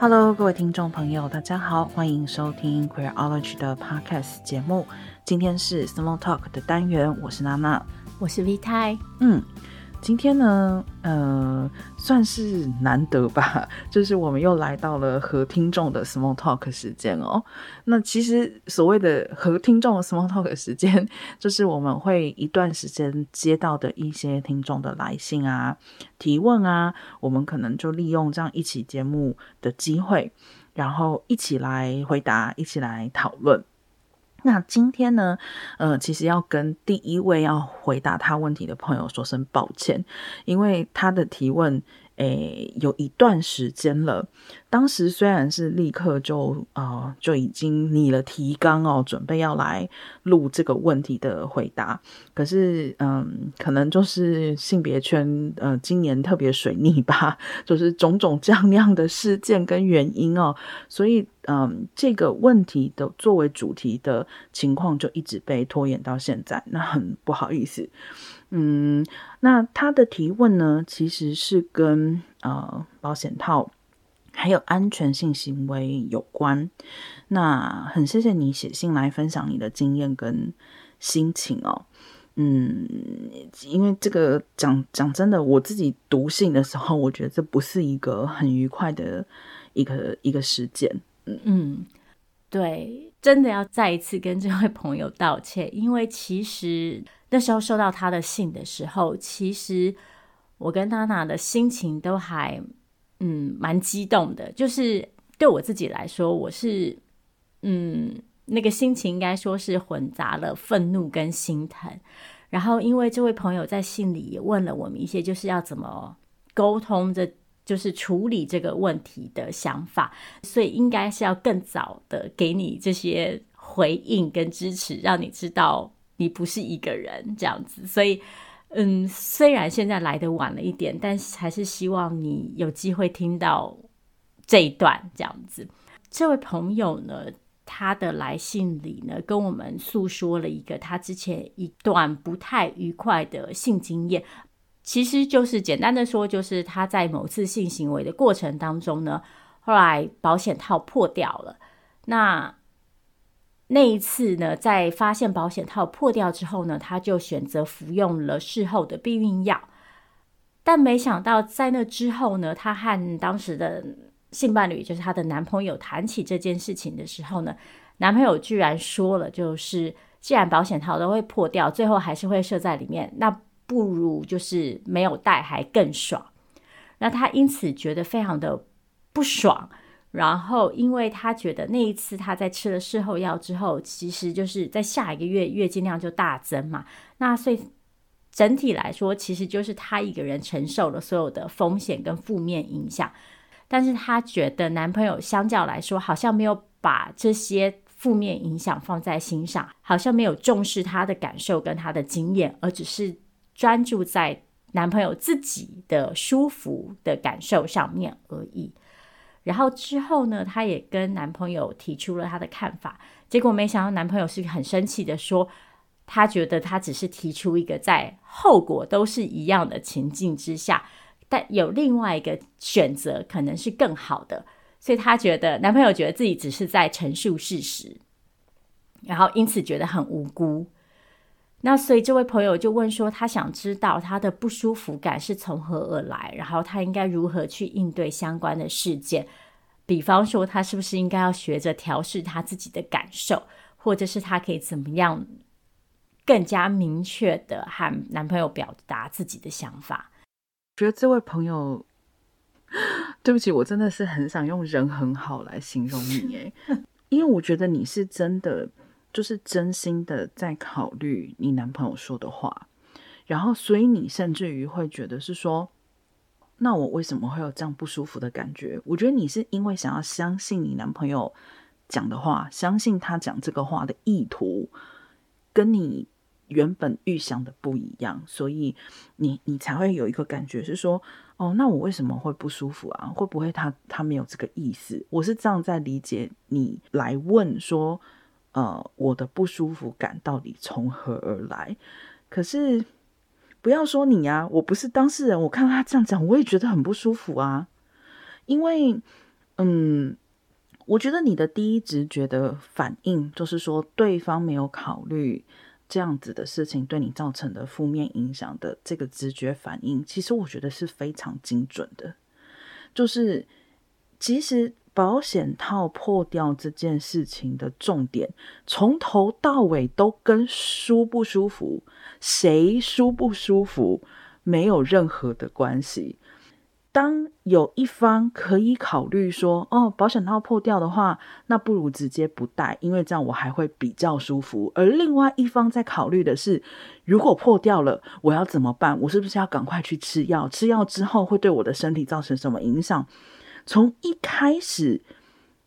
[0.00, 4.86] Hello，各位听众朋友，大家好，欢迎收听 Queerology 的 Podcast 节目。
[5.26, 7.84] 今天是 Small Talk 的单元，我是娜娜，
[8.18, 8.96] 我是 V 太。
[9.18, 9.42] 嗯。
[10.00, 17.44] 今天呢，呃，算是难得吧， 就是我们又来到了和听众的 small talk 时间哦。
[17.84, 21.06] 那其实所谓的和听众的 small talk 时间，
[21.38, 25.76] 就是我们会一段时间接到的一些听众的来信啊、
[26.18, 30.32] 提问啊，我们可能就利用这样一期节目的机会，
[30.74, 33.62] 然后一起来回答，一起来讨论。
[34.42, 35.38] 那今天呢，
[35.78, 40.04] 呃，其实要跟第一位要回答他问题的朋友说声抱歉，
[40.44, 41.82] 因为他的提问。
[42.20, 44.28] 诶，有一段时间了。
[44.68, 49.88] 当时虽然是立刻就呃就已经拟了提纲哦，准备要来
[50.24, 51.98] 录这个问题的回答，
[52.34, 60.54] 可是嗯，可能就是性别圈呃今年特别水逆吧， 就是种种这样那样的事件跟原因哦，
[60.88, 67.88] 所以嗯，这个问题的作为主题的情况就一直被拖延到现在，那很不好意思。
[68.52, 69.06] 嗯，
[69.38, 73.70] 那他的提问呢，其实是跟呃保险套
[74.32, 76.68] 还有安全性行为有关。
[77.28, 80.52] 那很谢谢你写信来分享你的经验跟
[80.98, 81.86] 心情哦。
[82.34, 82.88] 嗯，
[83.66, 89.24] 因为这个讲讲真的，我自己读信的时候，我觉得这不是一个很愉快的
[89.74, 90.90] 一个一个事件。
[91.26, 91.86] 嗯嗯，
[92.48, 97.04] 对，真的要再一次跟这位朋友道歉，因为其实。
[97.30, 99.94] 那时候收到他的信的时候，其实
[100.58, 102.60] 我跟娜娜的心情都还
[103.20, 104.50] 嗯蛮激动的。
[104.52, 106.98] 就是对我自己来说，我是
[107.62, 111.88] 嗯那个心情应该说是混杂了愤怒跟心疼。
[112.48, 116.16] 然后因为这位朋友在信里也问了我们一些，就是要怎么
[116.52, 117.32] 沟通的，
[117.64, 125.92] 就是处理这个问题的想法，所以应该是要更早的给你这些回应跟支持，让你知道。
[126.20, 128.20] 你不是一个人这样子，所以，
[128.68, 133.74] 嗯，虽然现在来的晚了一点，但是还是希望你有机会听到
[134.44, 135.66] 这一段这样子。
[136.10, 137.24] 这位朋友呢，
[137.64, 144.22] 他的来信里呢，跟我们诉说了一个他之前一段不太愉快的性经验，
[144.82, 149.22] 其实就是简单的说，就是他在某次性行为的过程当中呢，
[149.60, 151.58] 后来保险套破掉了，
[152.04, 152.59] 那。
[153.72, 159.60] 那一次呢，在发现保险套破掉之后呢，他就选择服用了事后的避孕药。
[160.64, 163.84] 但没想到，在那之后呢，他和当时的
[164.32, 167.54] 性伴侣，就是他的男朋友，谈起这件事情的时候呢，
[167.98, 176.26] 男朋友居然说了，就是既然保险套都会破掉，最后还是会射在里面，那不如就是没有戴还更爽。
[176.98, 178.64] 那他因此觉得非常的
[179.12, 179.70] 不爽。
[180.10, 186.84] 然后，因为他觉得那一次他在吃了事后药之后，其实就是在下一个月月经量就大增嘛。
[187.18, 187.60] 那所以
[188.32, 193.10] 整体来说，其实就是他一个人承受了所有的风险跟负面影响。
[193.68, 203.14] 但是他觉得男朋友相较来说，好像没有把这些负面影响放在心上，好像没有重视他的感受跟他的经验，而只是
[203.54, 204.42] 专注在
[204.72, 208.72] 男朋友自己的舒服的感受上面而已。
[209.42, 215.48] 然后之后呢，她也跟男朋友提出了她的看法，结果没想到男朋友是很生气的说，
[216.06, 220.84] 他觉得他只是提出一个在后果都是一样的情境之下，
[221.28, 224.44] 但有另外一个选择可能是更好的，
[224.80, 227.96] 所以他觉得男朋友觉得自己只是在陈述事实，
[229.02, 230.66] 然后因此觉得很无辜。
[231.62, 239.26] 那所以这位朋友就问说，他想知道他的不舒服感是从何而来，然后他应该如何去应对相关的事件，
[239.84, 243.42] 比方说他是不是应该要学着调试他自己的感受，
[243.76, 245.26] 或者是他可以怎么样
[246.24, 250.10] 更加明确的和男朋友表达自己的想法？
[250.78, 251.84] 觉得这位朋友，
[253.22, 256.52] 对不起，我真的是很想用人很好来形容你诶，
[257.10, 258.66] 因为我觉得你是真的。
[259.12, 262.68] 就是真心的在考虑你男朋友说的话，
[263.26, 265.68] 然后所以你甚至于会觉得是说，
[266.58, 268.80] 那我为什么会有这样不舒服的感觉？
[268.84, 271.34] 我觉得你是因为想要相信你男朋友
[271.88, 274.70] 讲的话，相信他讲这个话的意图
[275.52, 276.06] 跟你
[276.46, 278.76] 原本预想的不一样，所以
[279.16, 281.02] 你你才会有一个感觉是说，
[281.36, 283.08] 哦，那我为什么会不舒服啊？
[283.08, 285.04] 会不会他他没有这个意思？
[285.10, 288.00] 我是这样在理解你来问说。
[288.52, 291.76] 呃，我的不舒服感到底从何而来？
[292.28, 292.84] 可是
[293.62, 297.68] 不要说你啊，我不是当事人，我看到他这样讲，我也觉得很不舒服啊。
[298.46, 299.00] 因为，
[299.58, 300.16] 嗯，
[300.86, 305.44] 我觉得你的第一直觉的反应就是说，对方没有考虑
[305.88, 312.14] 这样子的事情对你造成的负面影响的这个直觉反应，其实我觉得是非常精准的。
[312.92, 313.46] 就是
[314.18, 318.32] 其实保险套破掉这件事情的重点，
[318.66, 321.82] 从头到尾都跟舒不舒服、
[322.20, 324.02] 谁舒不舒服
[324.42, 326.18] 没有任何的关系。
[326.92, 334.72] 当有一方可以考虑说，哦，保险套破掉的话，那不如直接不戴，因为这样我还会比较舒服。
[334.74, 336.60] 而另外一方在考虑的是，
[337.04, 339.00] 如果破掉了，我要怎么办？
[339.02, 340.48] 我是不是要赶快去吃药？
[340.48, 343.06] 吃药之后会对我的身体造成什么影响？
[343.66, 345.02] 从一开始，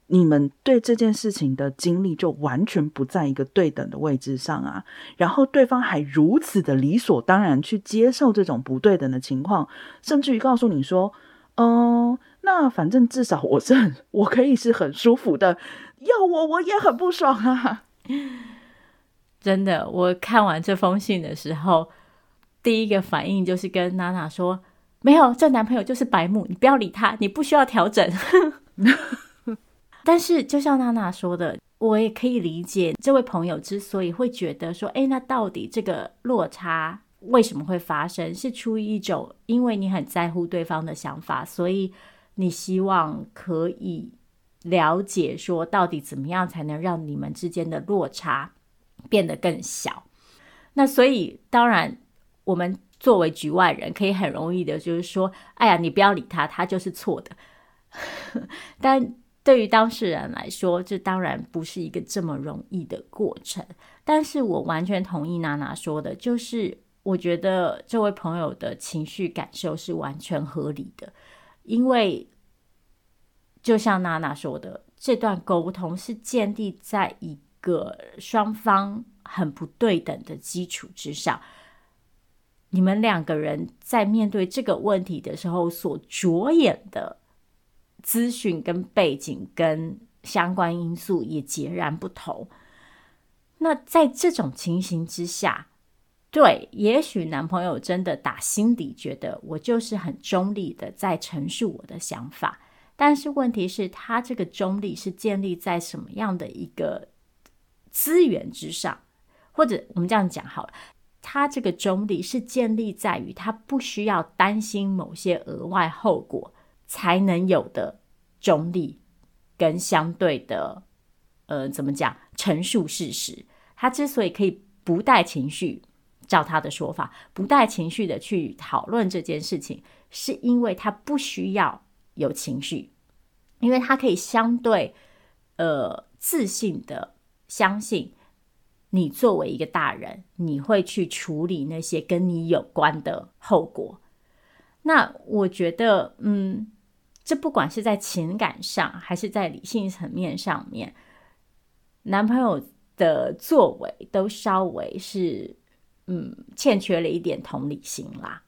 [0.08, 4.84] 你们对这件事情的经历就完全不在一个对等的位置上啊。
[5.18, 9.68] 然后对方还如此的理所当然去接受这种不对等的情况，
[10.02, 11.14] 甚至于告诉你说。
[11.56, 15.56] 嗯、那反正至少我是很，我可以是很舒服的。
[16.00, 17.84] 要我我也很不爽啊！
[19.40, 21.90] 真的，我看完这封信的时候，
[22.64, 24.62] 第一个反应就是跟娜娜说
[25.04, 28.10] ：“没有，这男朋友就是白目，你不要理他，你不需要调整。
[30.04, 38.34] ”但是就像娜娜说的，我也可以理解这位朋友之所以会觉得说：“哎，那到底这个落差？”为什么会发生？
[38.36, 41.94] 是出于一种，因为你很在乎对方的想法，所以
[42.36, 44.12] 你希望可以
[44.64, 48.52] 了解，说到底怎么样才能让你们之间的落差
[49.10, 50.04] 变得更小。
[50.74, 51.98] 那所以，当然，
[52.44, 57.32] 我们作为局外人，可以很容易的，就是说，哎呀，你不要理他，他就是错的。
[58.80, 59.14] 但
[59.44, 63.64] 对于当事人来说，这当然不是一个这么容易的过程。
[64.06, 66.80] 但是我完全同意娜娜说的，就是。
[67.04, 71.12] 我觉得这位朋友的情绪感受是完全合理的，
[71.64, 72.26] 因为
[73.62, 81.42] 就像娜娜说的，这段沟通是建立在一个双方很不对等的基础之上。
[82.76, 87.18] 你们两个人在面对这个问题的时候，所着眼的
[88.02, 92.50] 资讯跟背景跟相关因素也截然不同。
[93.60, 95.68] 那在这种情形之下，
[96.32, 102.60] 对，也许男朋友真的打心底觉得我就是很中立的在陈述我的想法，
[102.96, 107.10] 但是问题是，他这个中立是建立在什么样的一个
[107.92, 108.98] 资源之上？
[109.56, 110.74] 或者我们这样讲好了，
[111.24, 116.54] 他这个中立是建立在于他不需要担心某些额外后果
[116.86, 118.00] 才能有的
[118.40, 119.00] 中立
[119.58, 120.84] 跟相对的，
[121.48, 122.16] 呃，怎么讲？
[122.36, 123.46] 陈述事实。
[123.76, 125.82] 他之所以可以不带情绪。
[126.26, 132.94] 照他的说法，不带情绪的去讨论这件事情，是因为他不需要有情绪，
[133.60, 134.96] 因为他可以相对
[135.58, 137.16] 呃自信的
[137.50, 138.14] 相信
[138.94, 144.00] 你作为一个大人，你会去处理那些跟你有关的后果。
[144.84, 146.72] 那我觉得，嗯，
[147.24, 150.94] 这不管是在情感上，还是在理性层面上面，
[152.04, 152.64] 男朋友
[152.96, 155.58] 的作为都稍微是。
[156.06, 158.44] 嗯，欠缺了一点同理心啦。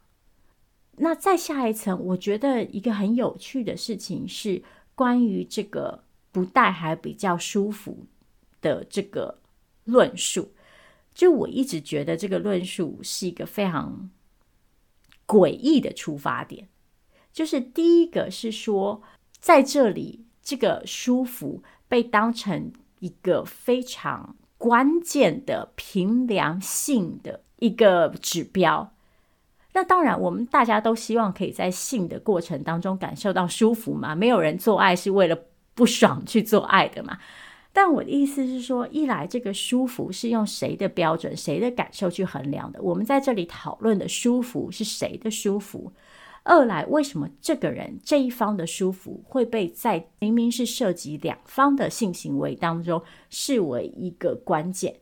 [0.97, 4.61] 那再下一层，我觉得一个很有趣的事情是
[4.93, 6.03] 关于这个
[6.33, 8.05] 不戴还比较舒服
[8.59, 9.39] 的这个
[9.85, 10.53] 论述。
[11.13, 14.09] 就我一直觉得这个论述是一个非常
[15.25, 16.67] 诡异的出发点。
[17.31, 19.01] 就是第一个是说，
[19.39, 27.41] 在这里这个舒服被当成一个非常关键的评量性的。
[27.59, 28.93] 一个指标，
[29.71, 34.13] 那当然，我们大家都希望可以在性的过程当中感受到舒服嘛。
[34.13, 35.39] 没有人做爱是为了
[35.73, 37.17] 不爽去做爱的嘛。
[37.75, 42.81] 但我的意思是说，一来这个舒服是用谁的标准、谁的感受去衡量的？
[42.81, 45.91] 我们在这里讨论的舒服是谁的舒服？
[46.43, 54.95] 二来，为什么这个人这一方的舒服会被在明明是涉及两方的性行为当中视为一个关键？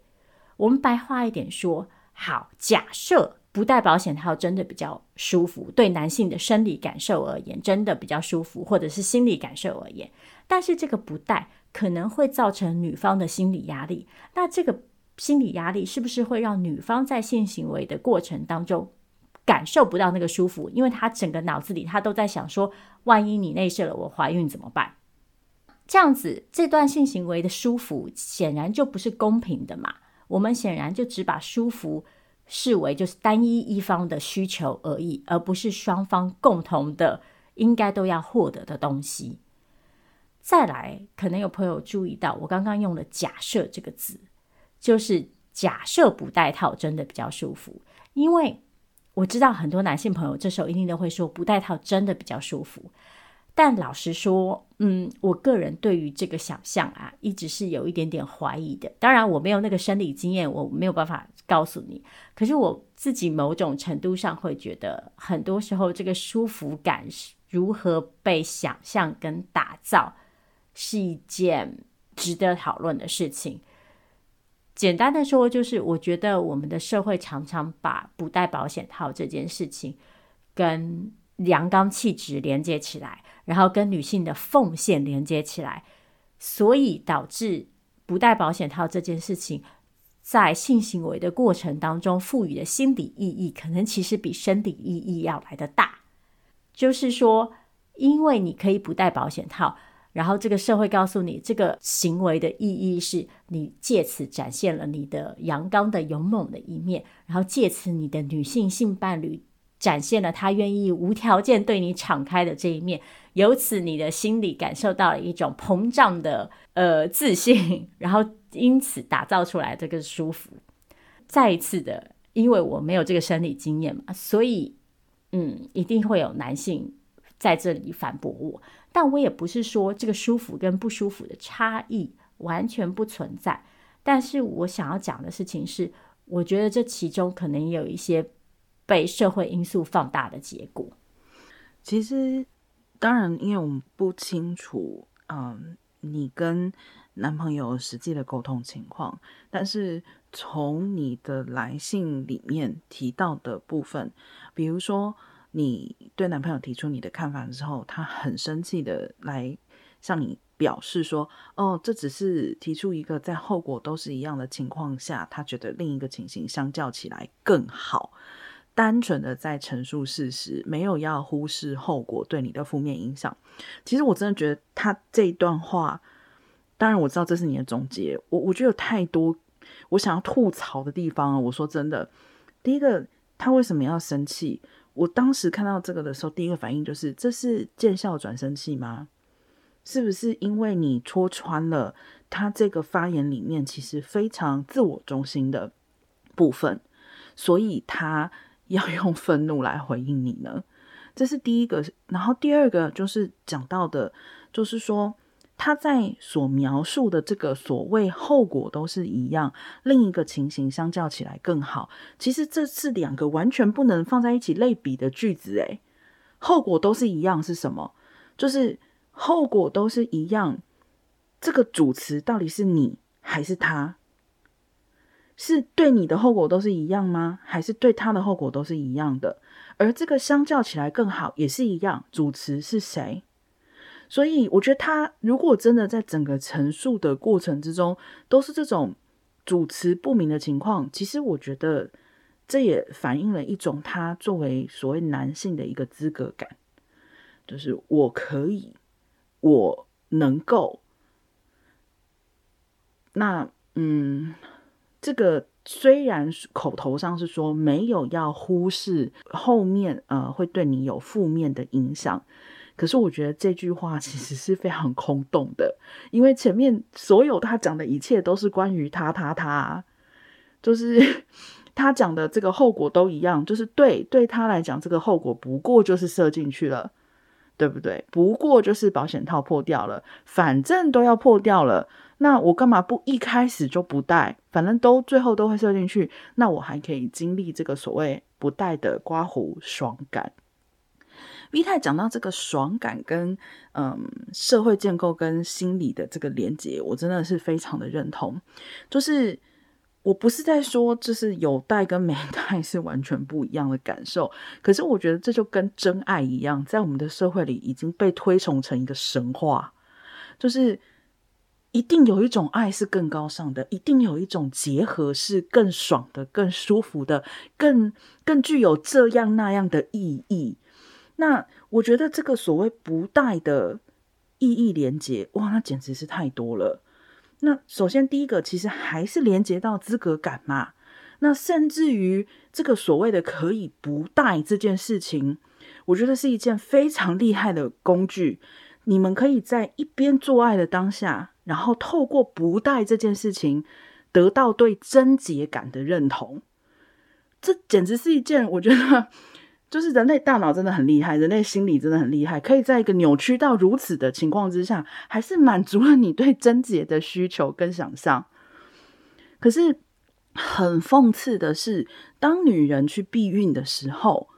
[0.58, 1.88] 我们白话一点说。
[2.16, 10.10] 好，假设不戴保险套真的比较舒服，对男性的生理感受而言，真的比较舒服，或者是心理感受而言，
[10.48, 14.08] 但是这个不戴可能会造成女方的心理压力。
[14.34, 14.82] 那这个
[15.18, 18.92] 心理压力是不是会让女方在性行为的过程当中
[19.46, 20.68] 感受不到那个舒服？
[20.72, 22.72] 因为她整个脑子里她都在想说，
[23.04, 24.96] 万一你内射了，我怀孕怎么办？
[25.86, 29.94] 这样子，这段性行为的舒服显然就不是公平的嘛。
[30.30, 32.04] 我们显然就只把舒服
[32.46, 37.22] 视为就是单一一方的需求而已，而不是双方共同的
[37.56, 39.40] 应该都要获得的东西。
[40.42, 44.20] 再来，可能有朋友注意到，我刚刚用了“假设”这个字，
[44.80, 47.82] 就是假设不戴套真的比较舒服，
[48.14, 48.62] 因为
[49.14, 52.92] 我知道很多男性朋友这时候一定都会说不戴套真的比较舒服。
[53.56, 58.92] 但老实说，嗯，我个人对于这个想象啊，一直是有一点点怀疑的。
[59.00, 62.04] 当然，我没有那个生理经验，我没有办法告诉你。
[62.36, 70.14] 可是我自己某种程度上会觉得，很多时候这个舒服感是如何被想象跟打造，
[70.74, 71.80] 是一件
[72.16, 73.62] 值得讨论的事情。
[74.76, 79.98] 简单的说，就是我觉得我们的社会常常把不戴保险套这件事情
[80.54, 83.24] 跟阳刚气质连接起来。
[83.46, 85.84] 然后跟女性的奉献连接起来，
[86.40, 87.68] 所以导致
[88.06, 89.62] 不戴保险套这件事情，
[90.24, 96.00] 在性行为的过程当中赋予的心理意义，可能其实比生理意义要来得大。
[96.74, 97.52] 就是说，
[97.98, 99.76] 因为你可以不戴保险套，
[100.14, 109.44] 然后这个社会告诉你，这个行为的意义是你借此展现了你的阳刚的勇猛的一面，然后借此你的女性性伴侣。
[109.80, 113.02] 展现了他愿意无条件对你敞开的这一面，
[113.34, 120.52] 由此你的心里感受到了一种膨胀的呃自信， 然后因此打造出来这个舒服。
[121.28, 124.76] 再一次的，因为我没有这个生理经验嘛，所以
[125.32, 126.94] 嗯，一定会有男性
[127.38, 128.62] 在这里反驳我。
[128.92, 133.64] 但我也不是说这个舒服跟不舒服的差异完全不存在，
[134.04, 135.92] 但是我想要讲的事情是，
[136.26, 138.30] 我觉得这其中可能也有一些。
[138.86, 140.86] 被社会因素放大的结果。
[141.82, 142.46] 其实，
[143.00, 146.70] 当然，因为我们不清楚，嗯，你跟
[147.16, 154.12] 男朋友实际的沟通情况，但是从你的来信里面提到的部分，
[154.54, 155.16] 比如说
[155.52, 159.58] 你对男朋友提出你的看法的时候，他很生气的来
[160.02, 168.14] 向你表示说：“哦，这只是提出一个在后果都是一样的情况下，他觉得另一个情形相较起来更好。”
[168.76, 173.38] 单纯的在陈述事实，没有要忽视后果对你的负面影响。
[173.86, 176.02] 其实我真的觉得他这一段话，
[176.84, 179.34] 当然我知道这是你的总结，我我觉得有太多
[179.88, 181.40] 我想要吐槽的地方啊。
[181.40, 182.10] 我说真的，
[182.62, 184.62] 第一个，他为什么要生气？
[184.94, 189.08] 我当时看到这个的时候，第一个反应就是，这是见笑转生气吗？
[189.86, 191.96] 是不是因为你戳穿了
[192.30, 195.72] 他这个发言里面其实非常自我中心的
[196.36, 196.82] 部分，
[197.34, 198.30] 所以他。
[198.68, 200.64] 要用愤怒来回应你呢？
[201.14, 201.84] 这是第一个。
[202.08, 204.12] 然后第二个就是讲到的，
[204.54, 205.14] 就是说
[205.66, 209.54] 他在所描述的这个所谓后果都是一样，
[209.84, 211.90] 另一个情形相较起来更好。
[212.20, 215.60] 其实这是两个完全不能放在一起类比的句子。
[215.60, 215.80] 诶，
[216.38, 217.94] 后果都是一样是什么？
[218.36, 218.78] 就是
[219.12, 220.58] 后果都是一样，
[221.40, 223.96] 这个主词到底是你还是他？
[225.38, 227.40] 是对你的后果都是一样吗？
[227.42, 229.42] 还是对他的后果都是一样的？
[229.78, 232.04] 而这个相较起来更好，也是一样。
[232.12, 233.24] 主词是谁？
[234.14, 237.98] 所以我觉得他如果真的在整个陈述的过程之中
[238.30, 238.94] 都是这种
[239.44, 241.90] 主持不明的情况，其实我觉得
[242.48, 246.48] 这也反映了一种他作为所谓男性的一个资格感，
[247.48, 248.74] 就是我可以，
[249.40, 250.82] 我能够。
[253.14, 254.36] 那嗯。
[255.02, 262.24] 这个虽然口头上是说没有要忽视后面呃会对你有负面的影响，
[262.76, 265.76] 可是我觉得这句话其实是非常空洞的，
[266.12, 269.84] 因为前面所有他讲的一切都是关于他他他，
[270.62, 271.24] 就是
[271.76, 276.92] 他讲的这个后果都一样，就是对对他来讲这个后果不过就是射进去了，
[277.58, 278.06] 对不对？
[278.12, 281.88] 不过就是保险套破掉了，反正都要破掉了。
[282.20, 284.38] 那我干嘛不一开始就不戴？
[284.52, 290.32] 反正都最后都会射进去，那我还可以经历这个所谓不戴的刮胡爽感。
[291.54, 293.38] V 太讲到这个爽感跟
[293.74, 293.98] 嗯
[294.34, 298.42] 社会建构跟心理的这个连接，我真的是非常的认同。
[298.90, 299.40] 就是
[300.02, 304.30] 我不是在说，就是有戴跟没戴是完全不一样的感受，
[304.62, 309.74] 可是我觉得这就跟真爱一样，在我们的社会里已经被推崇成一个神话，
[310.38, 310.80] 就是。
[311.76, 317.24] 一定有一种爱是更高尚的，一定有一种结合是更爽的、更舒服的、
[317.58, 317.92] 更
[318.24, 320.60] 更具有这样那样的意义。
[321.18, 323.80] 那我觉得这个所谓不戴的
[324.40, 326.82] 意义连接，哇，那简直是太多了。
[327.42, 330.74] 那首先第一个，其实还是连接到资格感嘛。
[331.20, 335.38] 那甚至于这个所谓的可以不戴这件事情，
[335.86, 338.40] 我觉得是一件非常厉害的工具。
[338.86, 343.64] 你们可以在一边做爱的当下，然后透过不戴这件事情，
[344.12, 346.42] 得到对贞洁感的认同。
[347.42, 349.08] 这简直是一件，我觉得
[349.74, 358.28] 就是人类大脑真的很厉害，人类心理真的很厉害，可以在一个扭曲到如此的情况之下，还是满足了你对贞洁的需求跟想象。
[359.40, 359.80] 可是
[360.36, 361.88] 很讽刺的是，
[362.20, 364.30] 当女人去避孕的时候，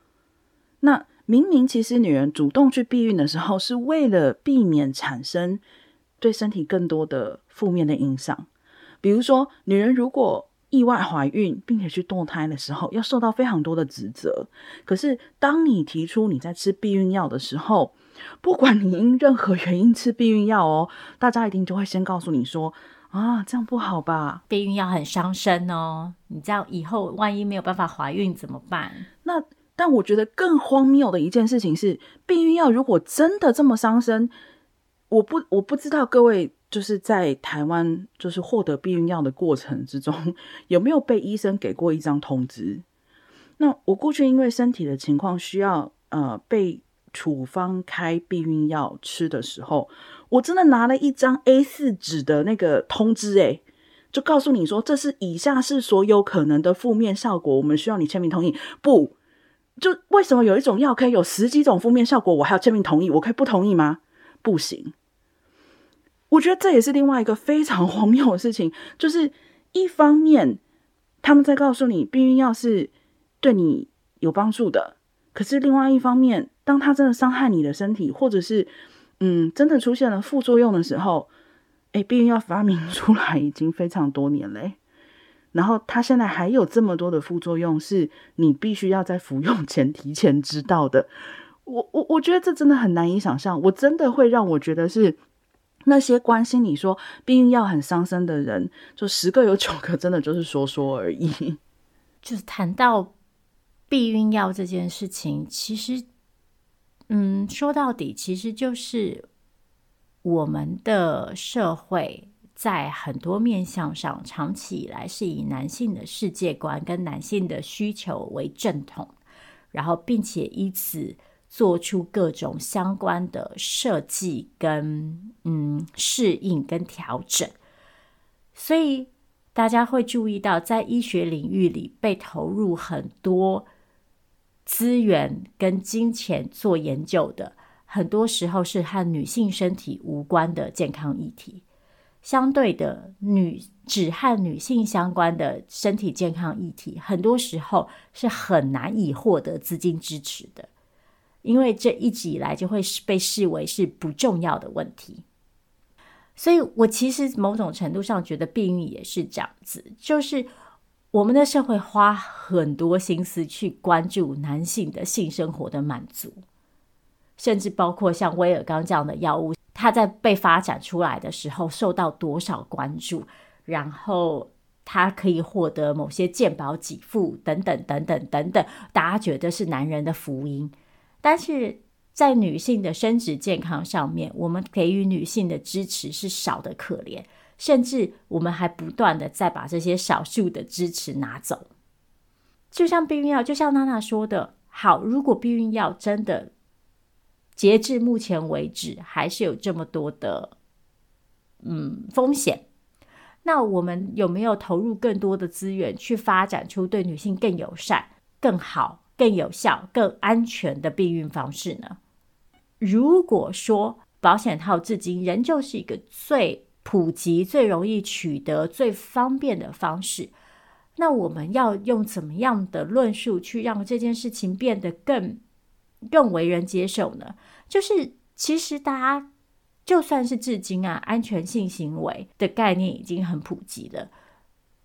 [0.79, 1.07] 那。
[1.27, 5.59] 明明其实女人主动去避孕的时候，是为了避免产生
[6.19, 8.45] 对身体更多的负面的影响。
[9.01, 14.47] 比如说，女人如果意外怀孕并且去堕胎的时候，要受到非常多的指责。
[14.83, 17.93] 可是，当你提出你在吃避孕药的时候，
[18.41, 20.89] 不管你因任何原因吃避孕药哦，
[21.19, 22.73] 大家一定就会先告诉你说
[23.11, 24.43] ：“啊，这样不好吧？
[24.47, 28.91] 避孕药很伤身哦，你这样以后万一没有办法怀孕怎么办？”
[29.23, 29.41] 那
[29.75, 34.29] 但我觉得更荒谬的一件事情是，避孕药如果真的这么伤身，
[35.09, 40.35] 我不我不知道各位就是在台湾就是获得避孕药的过程之中，
[40.67, 42.81] 有没有被医生给过一张通知？
[43.59, 46.81] 那我过去因为身体的情况需要呃被
[47.13, 49.87] 处方开避孕药吃的时候，
[50.27, 53.61] 我真的拿了一张 A 四纸的那个通知，诶，
[54.11, 58.53] 就告诉你说，这是以下是所有可能的负面效果，我们需要你签名同意。
[58.81, 59.15] 不。
[59.79, 63.09] 就为什么有一种药可以有十几种负面效果，我还要签名同意？
[63.09, 63.99] 我可以不同意吗？
[64.41, 64.93] 不行。
[66.35, 69.31] 我觉得这也是另外一个非常 荒谬的事情，就是
[69.73, 70.59] 一方面
[71.21, 72.89] 他们在告诉你避孕药是
[73.39, 73.89] 对你
[74.19, 74.97] 有帮助的，
[75.33, 78.67] 可是另外一方面，当它真的伤害你的身体，或者是
[79.19, 81.29] 嗯真的出现了副作用的时候，
[81.93, 84.73] 诶，避孕药发明 出来已经非常多年嘞。
[85.53, 91.07] 然后它现在还有这么多的副作用，是你必须要在服用前提前知道的。
[91.63, 95.15] 我我我觉得这真的很难以想象，我真的会让我觉得是
[95.85, 101.57] 那些关心你说避孕药很伤身的人，就十个有九个真的就是说说而已。
[102.21, 103.13] 就是谈到
[103.87, 106.03] 避孕药这件事情，其实，
[107.09, 109.25] 嗯，说到底，其实就是
[110.21, 112.29] 我们的社会。
[112.55, 119.05] 在很多面向上，长期以来是以男性的世界观跟男性的需求为正统，
[119.71, 121.13] 然后并且以此
[121.55, 127.49] 做出各种相关的设计跟嗯适应跟调整，
[128.53, 129.07] 所以
[129.53, 133.65] 大家会注意到，在医学领域里被投入很多
[134.65, 137.53] 资源跟金钱做研究的，
[137.85, 141.63] 很多时候是和女性身体无关的健康议题。
[142.21, 150.67] 相对的，女只和女性相关的身体健康议题，很多时候是很难以获得资金支持的，
[151.45, 155.23] 因为这一直以来就会被视为是不重要的问题。
[156.35, 160.45] 所以我其实某种程度上觉得避孕也是这样子，就是
[161.11, 166.33] 我们的社会花很多心思去关注男性的性生活的满足，
[167.37, 169.53] 甚至包括像威尔刚这样的药物。
[169.73, 173.25] 它在被发展出来的时候受到多少关注，
[173.65, 174.51] 然后
[174.83, 180.71] 它可以获得某些健保给付等等等等等等，大家觉得是男人的福音。
[181.25, 181.81] 但是
[182.13, 187.23] 在女性的生殖健康上面，我们给予女性的支持是少的可怜，
[187.57, 191.65] 甚至我们还不断的在把这些少数的支持拿走。
[192.69, 196.51] 就像避孕药，就像娜娜说的，好，如果避孕药真的。
[197.55, 200.57] 截至目前为止，还是有这么多的
[201.63, 202.67] 嗯风险。
[203.41, 208.05] 那我们有没有投入更多的资源去发展出对女性更友善、
[208.39, 211.97] 更好、更有效、更安全的避孕方式呢？
[212.79, 220.29] 如果说保险套至今仍旧是一个最普及、最容易取得、最方便的方式，
[220.97, 225.39] 那我们要用怎么样的论述去让这件事情变得更？
[226.11, 227.33] 更为人接受呢，
[227.67, 229.31] 就是其实大家
[229.83, 234.11] 就算是至今啊，安全性行为的概念已经很普及了，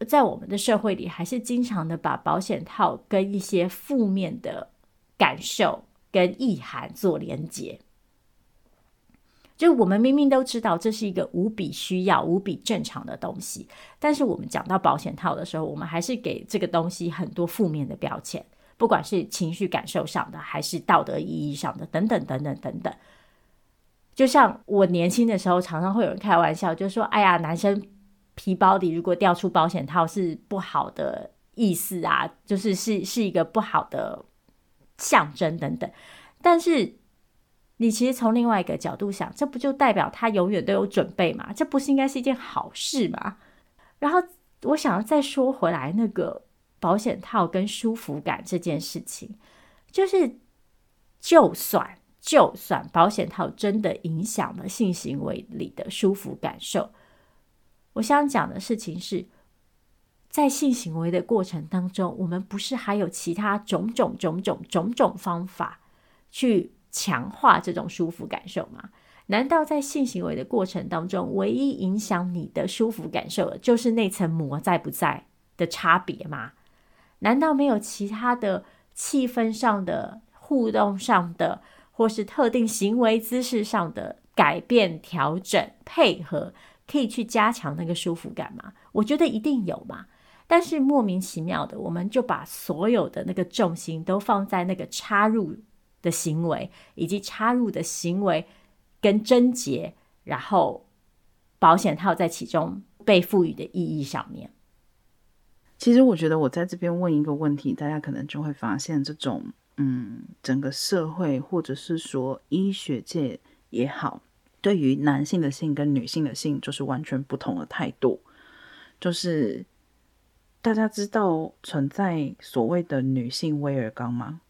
[0.06, 4.70] 在我们的社会里，还是经常的把保险套跟一些负面的
[5.18, 7.78] 感受跟意涵做连接。
[9.56, 18.42] 就我们明明都知道这是一个无比需要、无比正常的东西，但是我们讲到保险套的时候，我们还是给这个东西很多负面的标签。
[18.78, 22.90] 不管是情绪感受上的，还是道德意义上的，等等等等等等。
[24.14, 27.82] 就像我年轻的时候，常常会有人开玩笑，就说：“哎呀，男生
[28.42, 34.24] 皮包里如果掉出保险套是不好的意思啊，就是是是一个不好的
[34.96, 35.90] 象征等等。”
[36.40, 36.94] 但是
[37.76, 41.52] 你其实从另外一个角度想，这不就代表他永远都有准备吗？
[41.52, 43.36] 这不是应该是一件好事吗？
[43.98, 44.22] 然后
[44.62, 46.46] 我想要再说回来，那个
[46.78, 49.36] 保险套跟舒服感这件事情，
[49.92, 50.38] 就是
[51.20, 56.90] 就算就算保险套真的影响了性行为里的舒服感受，
[57.94, 59.26] 我想讲的事情是，
[60.28, 65.80] 在性行为的过程当中，我们不是还有其他种种种种种种方法
[66.30, 68.90] 去强化这种舒服感受吗？
[69.26, 75.26] 难道在性行为的过程当中，唯一影响你的舒服感受的就是那层膜在不在
[75.56, 76.52] 的差别吗？
[77.20, 86.52] 难道没有其他的气氛上的、互动上的，或是特定行为姿势上的改变、调整、配合，
[86.90, 88.72] 可以去加强那个舒服感吗？
[88.92, 90.06] 我觉得一定有嘛。
[90.46, 95.56] 但是莫名其妙的，我们就把所有的那个重心都放在那个插入
[96.02, 98.46] 的行为，以及插入的行为。
[99.02, 100.86] 跟贞洁，然后
[101.58, 104.52] 保险套在其中被赋予的意义上面。
[105.78, 109.42] 其实我觉得我在这边问一个问题，大家可能就会发现，这种
[109.78, 114.20] 嗯，整个社会或者是说医学界也好，
[114.60, 118.20] 对于男性的性跟女性的性就是完全不同的态度。
[119.00, 119.64] 就是
[120.60, 124.42] 大家知道存在所谓的女性威尔刚吗？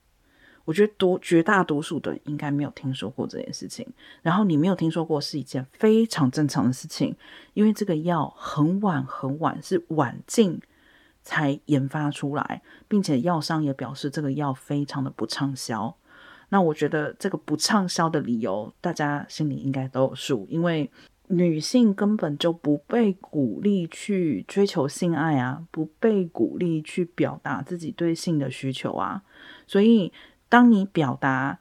[0.66, 3.86] 我觉得多绝大多数的应该没有听说过这件事情，
[4.22, 7.16] 然后你没有听说过是一件非常正常的事情，
[7.54, 10.60] 因为这个药很晚很晚是晚近
[11.22, 15.96] 才研发出来，并且药商也表示这个药非常的不畅销。
[16.50, 20.90] 那我觉得这个不畅销的理由，大家心里应该都有数，因为
[21.28, 29.22] 女性根本就不被鼓励去追求性爱啊，不被鼓励去表达自己对性的需求啊，
[29.66, 30.12] 所以。
[30.50, 31.60] 当你表达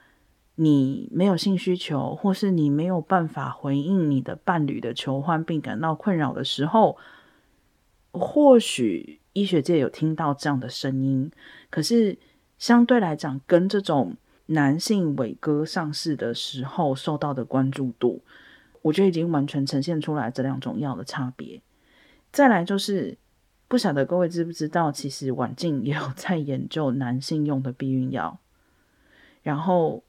[0.55, 6.97] 你没有性需求，或是你没有办法回应你的伴侣的求欢，并感到困扰的时候，
[8.11, 11.29] 或许医学界有听到这样的声音。
[11.69, 12.17] 可是
[12.57, 14.17] 相对来讲，跟这种
[14.51, 18.21] 男性伟哥上市的时候受到的关注度，
[18.81, 21.61] 我觉得已经完全呈现出来这两种药的差别。
[22.31, 23.17] 再来就是，
[23.67, 28.39] 不晓得各位知不知道，其实晚静也有在研究男性用的避孕药。
[29.43, 30.03] 然后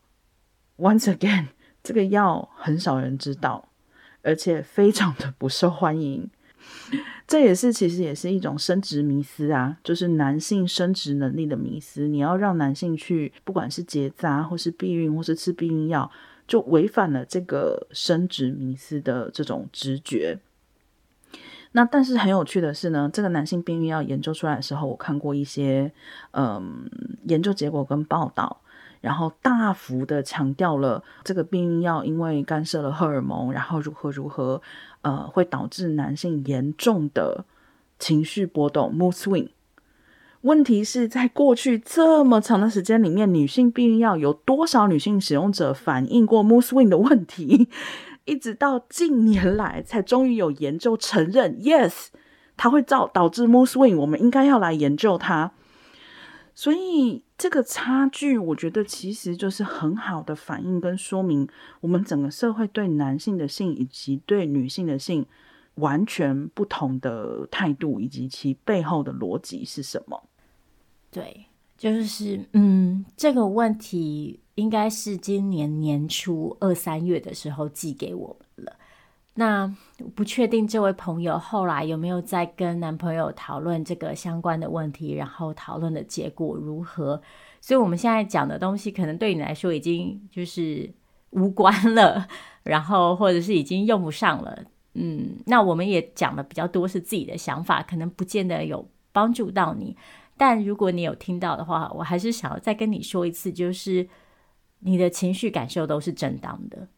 [0.78, 1.48] ，once again，
[1.82, 3.68] 这个药很少人知道，
[4.22, 6.30] 而且非常的不受欢迎。
[7.26, 12.08] 这也是其实也是一种生殖迷思啊，就是男性生殖能力的迷思。
[12.08, 16.10] 你要让男性去，不管是结扎，或是避孕，或是吃避孕药，
[16.46, 20.38] 就违反了这个生殖迷思的这种直觉。
[21.72, 25.92] 那但是很有趣的是呢，这个男性避孕药研究出来的时候，我看过一些
[26.32, 26.90] 嗯
[27.26, 28.60] 研究结果跟报道。
[29.00, 34.60] 然后大幅的强调了这个避孕药，因为干涉了荷尔蒙，然后如何如何，
[35.02, 37.44] 呃，会导致男性严重的
[37.98, 39.48] 情绪波动 （mood swing）。
[40.42, 47.68] 问题是在过去这么长的时间里面，女性避孕药有多少女性使用者反映过 mood swing 的问题？
[48.24, 52.06] 一直到近年来，才终于有研究承认，yes，
[52.56, 55.52] 它会造导致 mood swing，我们应该要来研究它。
[56.54, 61.48] 所以这个差距，我觉得其实就是很好的反映跟说明，
[61.80, 65.24] 我们整个社会对男性的性以及对女性的性
[65.76, 70.22] 完全不同的态度，以及其背后的逻辑是什么？
[71.10, 71.46] 对，
[71.78, 78.76] 就是嗯，这个问题应该是今年年初二三月的时候寄给我们了。
[79.34, 79.72] 那
[80.14, 87.20] 不确定这位朋友后来有没有在跟男朋友讨论这个相关的问题，然后讨论的结果如何？
[87.60, 90.92] 所以我们现在讲的东西可能对你来说已经就是
[91.30, 92.26] 无关了，
[92.64, 94.64] 然后或者是已经用不上了。
[94.94, 99.96] 嗯，那我们也讲的比较多是自己的想法，可能不见得有帮助到你。
[100.36, 104.08] 但如果你有听到的话，我还是想要再跟你说一次，就是
[104.80, 106.88] 你的情绪感受都是正当的。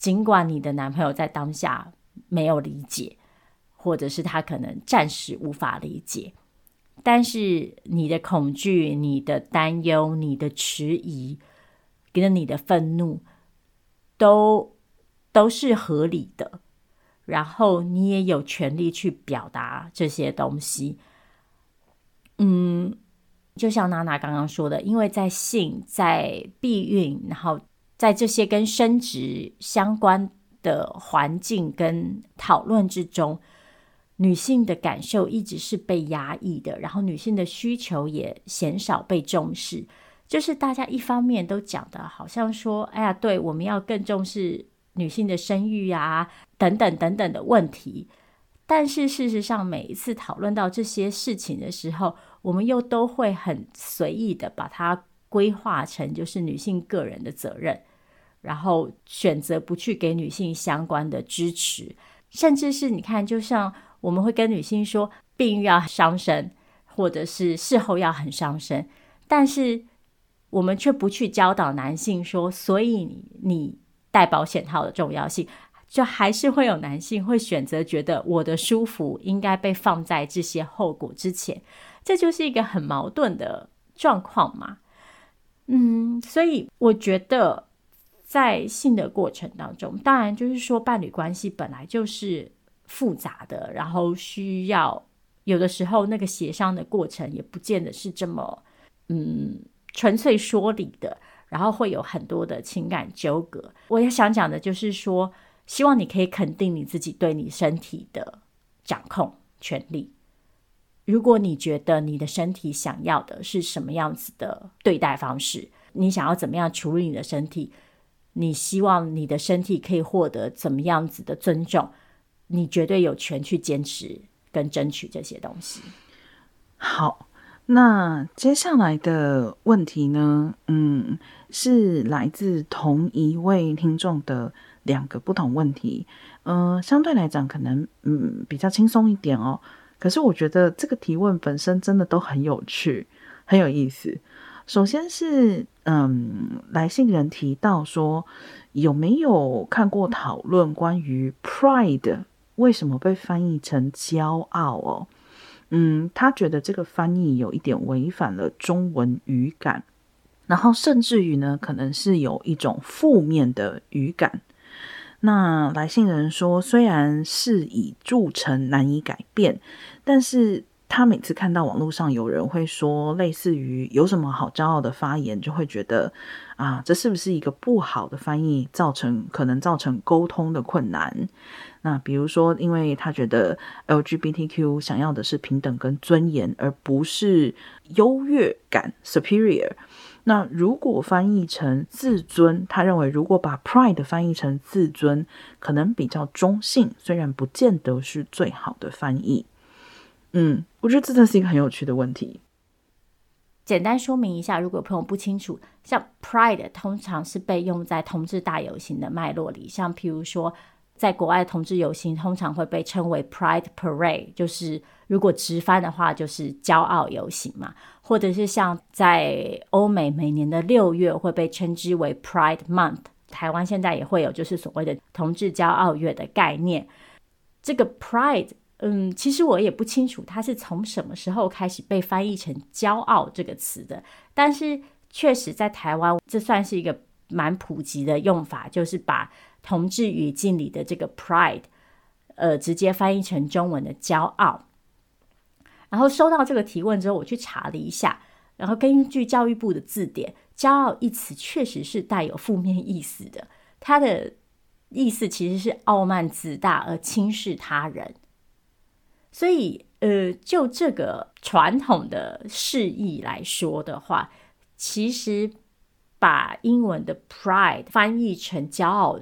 [0.00, 1.92] 尽管你的男朋友在当下
[2.28, 3.18] 没有理解，
[3.76, 6.32] 或者是他可能暂时无法理解，
[7.02, 11.38] 但是你的恐惧、你的担忧、你的迟疑，
[12.14, 13.20] 跟你的愤怒，
[14.16, 14.74] 都
[15.32, 16.60] 都是合理的。
[17.26, 20.98] 然后你也有权利去表达这些东西。
[22.38, 22.96] 嗯，
[23.54, 27.60] 就像娜娜刚刚说的，因为在性、在避孕，然后。
[28.00, 30.30] 在这些跟生殖相关
[30.62, 33.38] 的环境跟讨论之中，
[34.16, 39.86] 女性的感受一直是被压抑的，然后女性的需求也鲜少被重视。
[40.26, 48.08] 就是大家一方面都讲的好像说，哎呀，对，我们要更重视女性的生育啊，等等等等的问题。
[48.66, 57.82] 但是事实上，每一次讨论到这些事情的时候，我们又都会很随意的把它规划成就是女性个人的责任，
[58.40, 61.94] 然后选择不去给女性相关的支持，
[62.30, 66.50] 甚至是你看，就像我们会跟女性说，避孕要伤身，
[66.84, 68.88] 或者是事后要很伤身，
[69.28, 69.84] 但是
[70.50, 73.78] 我们却不去教导男性说，所以你你
[74.10, 75.46] 戴保险套的重要性。
[75.90, 81.60] 就还是会有男性会选择觉得我的舒服应该被放在这些后果之前，
[82.04, 84.78] 这就是一个很矛盾的状况嘛。
[85.66, 87.64] 嗯，所以我觉得
[88.30, 92.52] 在性的过程当中，当然就是说伴侣关系本来就是
[92.84, 95.04] 复杂的，然后需要
[95.42, 98.62] 有的时候那个协商的过程也不见得是这么
[99.08, 99.60] 嗯
[99.92, 103.72] 纯粹说理的，然后会有很多的情感纠葛。
[103.88, 105.32] 我也想讲的就是说。
[105.66, 108.40] 希望你可以肯定你自己对你身体的
[108.82, 110.12] 掌控权利。
[111.04, 117.70] 如果你觉得你的身体想要的是什么样子的对待方式，你想要怎么样处理你的身体，
[118.32, 121.90] 你希望你的身体可以获得怎么样子的尊重，
[122.48, 124.20] 你绝对有权去坚持
[124.52, 125.80] 跟争取这些东西。
[126.76, 127.28] 好，
[127.66, 130.54] 那接下来的问题呢？
[130.66, 131.18] 嗯，
[131.50, 134.52] 是来自同一位听众的。
[134.84, 136.06] 两个不同问题，
[136.44, 139.60] 嗯、相对来讲可能嗯比较轻松一点哦。
[139.98, 143.06] 可是我觉得这个提问本身真的都很有趣，
[143.44, 144.18] 很有意思。
[144.70, 148.24] 首先是嗯，来信人提到说，
[148.70, 152.20] 有没有看过讨论关于 pride
[152.54, 155.08] 为什么被翻译成骄傲哦？
[155.70, 159.82] 嗯，他觉得这个翻译有一点违反了中文语感，
[160.46, 164.40] 然后甚至于呢，可能是有一种负面的语感。
[165.18, 169.60] 那来信人说，虽然事已铸成，难以改变，
[170.04, 176.12] 但是他每次看到网络上有人会说类似于有什么好骄傲的发言，就会觉得
[176.56, 181.28] 啊，这是不是一个不好的翻译，造成可能造成沟通的困难？
[181.82, 187.54] 那比如说，因为他觉得 LGBTQ 想要的是平等跟尊严，而不是
[187.94, 189.70] 优越感 （superior）。
[190.24, 195.24] 那如果翻译成自尊，他认为如果把 pride 翻译成自尊，
[195.60, 199.46] 可能比较中性，虽然不见得是最好的翻译。
[200.32, 202.40] 嗯，我觉得这真是一个很有趣的问题。
[203.64, 210.52] 简单说明一下，如果朋友不清楚，像 pride 通常是被用在同志大游行的脉络里，像譬如说。
[210.96, 222.98] 在国外的同志游行通常会被称为 Pride Parade，就是如果直翻的话，就是骄傲游行嘛，或者是像在欧美每年的六月会被称之为 Pride Month，
[223.30, 226.86] 台湾现在也会有就是所谓的同志骄傲月的概念。
[227.62, 228.50] 这个 Pride，
[228.82, 234.02] 嗯，其实我也不清楚它是从什么时候开始被翻译成骄傲这个词的，
[234.34, 239.30] 但是确实在台湾这算是一个蛮普及的用法，就是把。
[239.62, 241.64] 同志语境里的这个 pride，
[242.36, 244.68] 呃，直接翻译成中文的骄傲。
[245.90, 248.22] 然后收到这个提问之后，我去查了一下，
[248.56, 253.48] 然后根据教育部的字典，“骄傲”一词确实是带有负面意思的。
[253.80, 254.32] 它的
[254.88, 258.14] 意思其实是傲慢自大而轻视他人。
[259.32, 264.30] 所以，呃，就这个传统的释义来说的话，
[264.76, 265.50] 其实
[266.18, 269.18] 把英文的 pride 翻译成骄傲。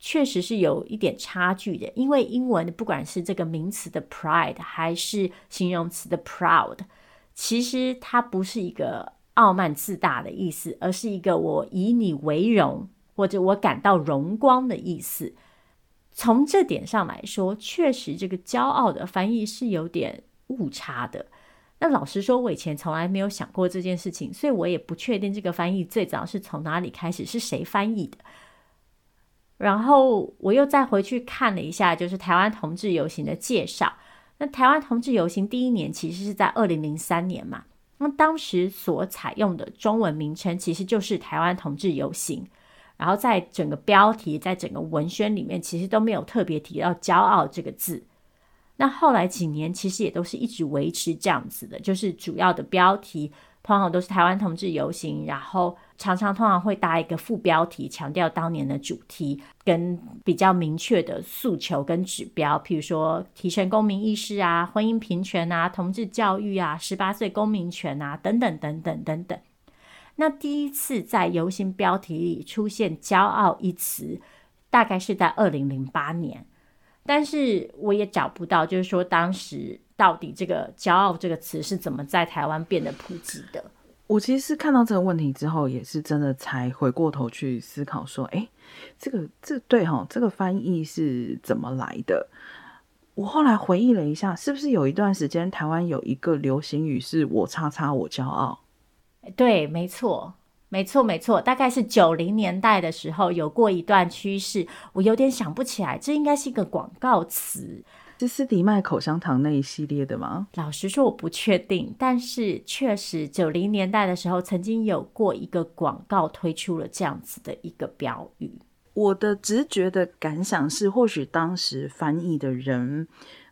[0.00, 6.78] 确实是有一点差距的，因为英文不管是这个名词的 pride 还是形容词的 proud，
[7.34, 15.34] 其实它不是一个傲慢自大的意思，而是一个我以你为荣或者我感到荣光的意思。
[16.18, 21.24] 从这点上来说，确实这个骄傲的翻译是有点误差的。
[21.78, 28.18] 那老实说，我以前从来没有想过这件事情，所以我也不确定这个翻译最早是从哪里开始，是谁翻译的。
[29.58, 33.92] 然后我又再回去看了一下，就是台湾同志游行的介绍。
[34.38, 37.66] 那台湾同志游行第一年其实是在二零零三年嘛，
[37.98, 42.44] 那当时所采用的中文名称其实就是台湾同志游行。
[42.98, 48.04] 然后在整个标题，在整个文宣里面，其实都没有特别提到“骄傲”这个字。
[48.76, 53.32] 那后来几年其实也都是一直维持这样子的，就是主要的标题。
[53.60, 69.38] 通常都是台湾同志游行，然后常常通常会搭一个副标题，强调当年的主题跟比较明确的诉求跟指标，譬如说提升公民意识啊、婚姻平权啊、同志教育啊、十八岁公民权啊等等等等等等。
[70.20, 74.20] 那第一次在游行标题里出现“骄傲”一词，
[74.68, 76.44] 大概是在二零零八年，
[77.06, 83.64] 但是我也找不到，就是说当时到底这个“骄傲”这个词是怎么在台湾变得普及的。
[84.08, 88.48] 我其实是看到这个问题之后，也是真的才回过头去思考说，哎，
[88.98, 92.28] 这个这对哈，这个翻译是怎么来的？
[93.14, 98.58] 我后来回忆了一下，是不是有一段时间台湾有一个流行语是“我叉叉我骄傲”？
[99.36, 100.34] 对，没错，
[100.68, 107.84] 没错，没错，大概是九零年代的时候有过一段趋势，我有点想不起来，这应该是一个广告词。
[108.20, 110.48] 是斯迪麦口香糖那一系列的吗？
[110.54, 111.94] 老实说，我不确定。
[111.96, 118.58] 但是确实，九零年代的时候，曾经有过一个广告推出了这样子的一个标语。
[118.94, 123.06] 我的直觉的感想是，或许当时翻译的人，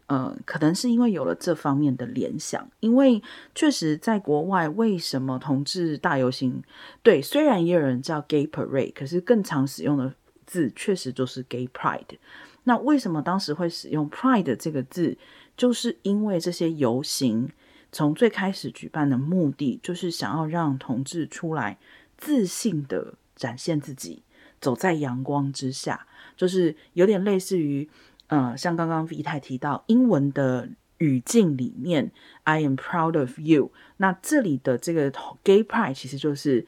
[0.06, 2.68] 呃，可能是因为有了这方面的联想。
[2.80, 3.22] 因为
[3.54, 6.62] 确实，在国外，为什么同志大游行？
[7.02, 10.14] 对，虽然也有人叫 Gay Parade，可是更常使用的
[10.46, 12.18] 字确实就是 Gay Pride。
[12.64, 15.16] 那为什么当时会使用 Pride 这个字？
[15.56, 17.48] 就是因为这些游行
[17.90, 21.78] 从最开始举办的目的，就是想要让同志出来
[22.18, 24.22] 自信的展现自己，
[24.60, 27.88] 走在阳光之下，就是有点类似于，
[28.28, 32.10] 呃，像刚刚 V 太提到英文的语境里面
[32.44, 33.70] ，I am proud of you。
[33.98, 35.10] 那这里的这个
[35.42, 36.66] Gay Pride 其实就是。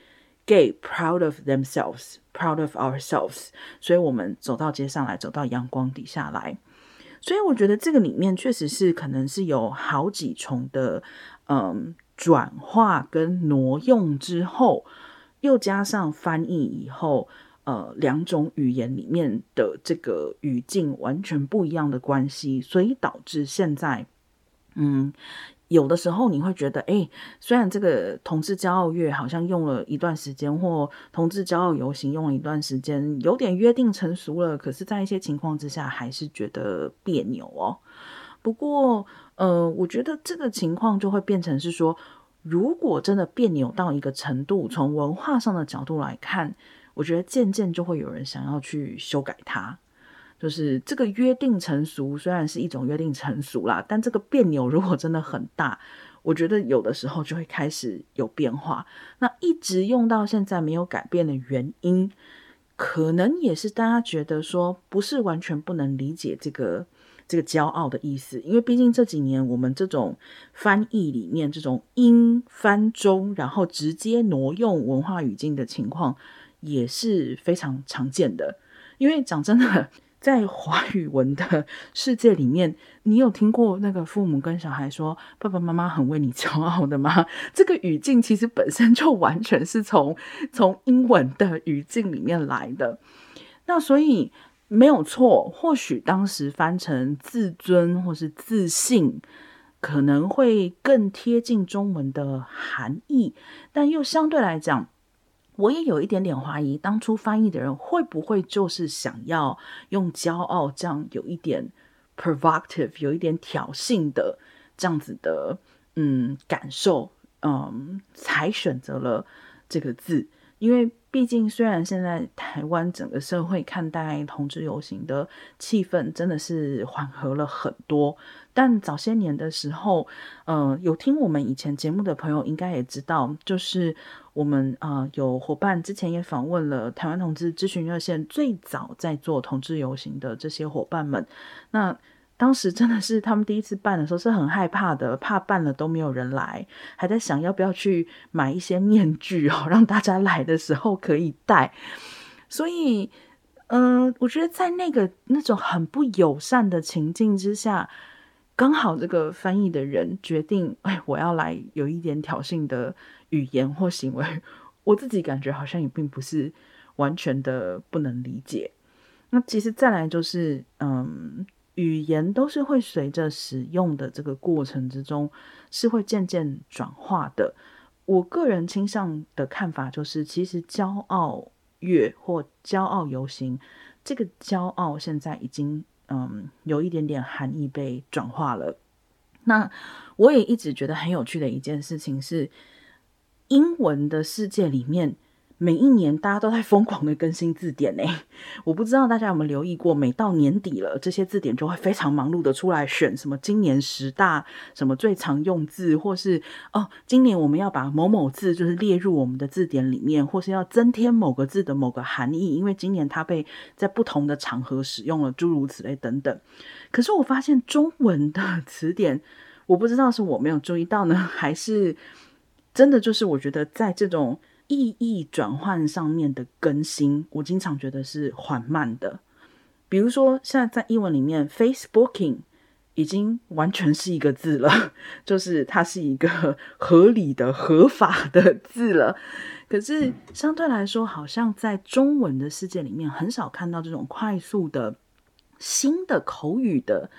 [0.49, 3.49] Gay proud of themselves, proud of ourselves，
[3.83, 6.57] 所以我们走到街上来，走到阳光底下来。
[7.21, 11.03] 所以我觉得这个里面确实是可能是有好几重的，
[11.49, 14.87] 嗯，转化跟挪用之后，
[15.41, 17.29] 又加上翻译以后，
[17.69, 24.07] 呃，两种语言里面的这个语境完全不一样的关系，所以导致现在，
[24.75, 25.13] 嗯。
[25.69, 37.77] 有的时候你会觉得，哎，虽然这个同志骄傲月好像用了一段时间，或同志骄傲游行用了一段时间，有点约定成熟了，可是，在一些情况之下，还是觉得别扭哦。
[38.41, 39.05] 不过，
[39.35, 41.95] 呃，我觉得这个情况就会变成是说，
[42.41, 46.55] 如果真的别扭到一个程度，从文化上的角度来看，
[46.99, 49.79] 我觉得渐渐就会有人想要去修改它。
[50.41, 55.81] 就是这个约定成熟，虽然是一种约定成熟啦，但这个别扭如果真的很大，
[56.23, 58.87] 我觉得有的时候就会开始有变化。
[59.19, 62.13] 那一直用到现在没有改变的原因，
[62.77, 66.87] 可能也是大家觉得说不是完全不能理解这个
[67.27, 70.17] 这个骄傲的意思，因为毕竟这几年我们这种
[70.53, 76.15] 翻译里面这种英翻中，然后直接挪用文化语境的情况
[76.61, 78.59] 也是非常常见的。
[78.99, 79.89] 因为讲真的。
[80.21, 87.25] 在华语文的世界里面，你有听过那个父母跟小孩说“爸爸妈妈很为你骄傲”的吗？
[87.55, 90.17] 这个语境其实本身就完全是从
[90.53, 92.99] 从英文的语境里面来的。
[93.67, 94.33] 那所以
[94.67, 99.23] 没有错，或许当时翻成自尊或是自信，
[99.81, 103.37] 可能会更贴近中文的含义，
[103.71, 104.89] 但又相对来讲。
[105.59, 111.73] 我也有一点点怀疑，当初翻译的人会不会就是想要用骄傲这样有一点
[112.17, 114.39] provocative、有一点挑衅的
[114.77, 115.59] 这样子的
[115.97, 119.27] 嗯感受，嗯，才选择了
[119.69, 120.29] 这个字。
[120.61, 128.17] 因为毕竟，虽然现在台湾整个社会看待同志游行的气氛真的是缓和了很多，
[128.59, 130.05] 但早些年的时候，
[130.47, 133.95] 嗯、有听我们以前节目的朋友应该也知道，就是。
[134.35, 141.27] 我们啊、有伙伴之前也访问了台湾同志咨询热线最早在做同志游行的这些伙伴们。
[141.73, 141.99] 那
[142.37, 151.73] 当时真的是他们第一次办的时候是很害怕的，怕办了都没有人来，还在想要不要去买一些面具哦， 让大家来的时候可以戴。
[152.49, 153.11] 所以，
[153.67, 157.91] 嗯、我觉得在那个那种很不友善的情境之下，
[158.59, 162.97] 刚好这个翻译的人决定， 哎，我要来有一点挑衅的。
[163.31, 164.25] 语言或行为，
[164.85, 166.51] 我自己感觉好像也并不是
[166.97, 168.71] 完全的不能理解。
[169.29, 175.31] 那其实再来就是，嗯，语言都是会随着使用的这个过程之中，
[175.71, 177.55] 是会渐渐转化的。
[178.07, 183.61] 我个人倾向的看法就是，其实骄傲月或骄傲游行，
[184.03, 188.79] 这个骄傲现在已经嗯有一点点含义被转化了。
[189.45, 189.71] 那
[190.17, 192.51] 我也一直觉得很有趣的一件事情是。
[193.49, 195.17] 英文的世界里面，
[195.59, 198.03] 每一年大家都在疯狂的更新字典呢。
[198.65, 206.41] 我不知道大家有没有留意过，每到年底了，这些字典就会非常忙碌的出来选什么今年十大什么最常用字，或是
[206.73, 213.45] 哦，今年我们要把某某字就是列入我们的字典里面，或是要增添某个字的某个含义，因为今年它被
[213.75, 216.41] 在不同的场合使用了，诸如此类等等。
[216.93, 219.21] 可是我发现中文的词典，
[219.67, 221.97] 我不知道是我没有注意到呢，还是
[222.73, 224.39] 真的就是我觉得在这种。
[224.69, 229.19] 意义转换上面的更新，我经常觉得是缓慢的。
[229.89, 232.37] 比如说，现在在英文里面，Facebooking
[232.95, 234.93] 已经完全是一个字了，
[235.25, 239.17] 就是它是一个合理的、合法的字了。
[239.69, 244.97] 可是相对来说，好像在中文的世界里面，很少看到这种快速的
[245.59, 247.11] 新的口语的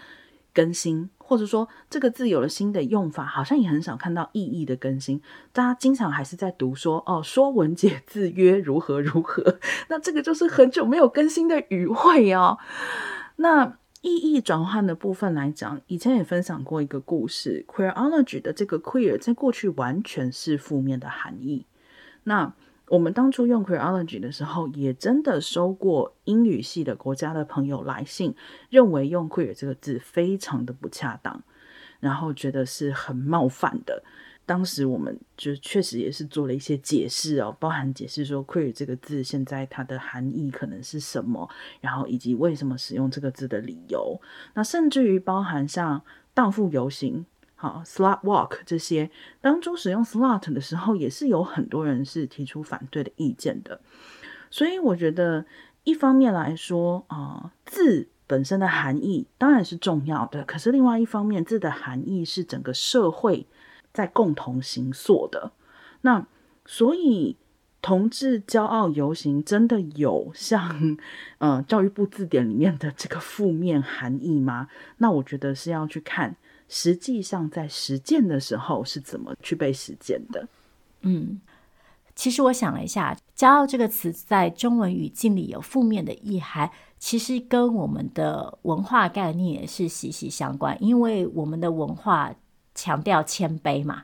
[0.54, 1.10] 更新。
[1.18, 5.22] 或者说这个字有了新的用法，好像也很少看到意义的更新。
[5.54, 12.58] 大家经常还是在读说哦，《说文解字》曰如何如何， 那这个就是很久没有更新的语汇哦。
[13.36, 21.68] 那意义转换的部分来讲，以前也分享过一个故事，Queerology 的这个 queer 在过去完全是负面的含义。
[22.24, 22.52] 那
[22.90, 28.36] 我们当初用 Queerology 的时候，也真的收过英语系的国家的朋友来信，
[28.70, 31.44] 认为用 queer 这个字非常的不恰当，
[32.00, 34.04] 然后觉得是很冒犯的。
[34.46, 41.48] 当时我们就确实也是做了一些解释哦，包含解释说 queer 这个字现在它的含义可能是什么，
[41.82, 44.20] 然后以及为什么使用这个字的理由。
[44.56, 46.02] 那甚至于包含像
[46.34, 47.26] 荡妇游行。
[47.62, 53.82] 好，slot walk 这些当中使用 slot 的时候，也是有很多人是提出反对的意见的。
[54.50, 55.46] 所以我觉得，
[55.84, 60.46] 一方面来说，啊、字本身的含义当然是重要的。
[60.46, 63.46] 可是另外一方面，字的含义是整个社会
[63.92, 65.52] 在共同形塑的。
[66.00, 66.26] 那
[66.66, 67.36] 所以，
[67.82, 70.98] 同志骄傲游行真的有像，
[71.40, 74.70] 呃，教育部字典里面的这个负面含义吗？
[75.00, 76.38] 那我觉得是要去看。
[76.72, 80.48] 实际上，在实践的时候是怎么去被实践的？
[81.02, 81.42] 嗯，
[82.16, 90.78] 其实我想了一下，“骄傲”这个词在中文语境里有负面的意涵，其实跟我们的文化概念也是息息相关。
[90.80, 92.36] 因为我们的文化
[92.76, 94.04] 强调谦卑嘛，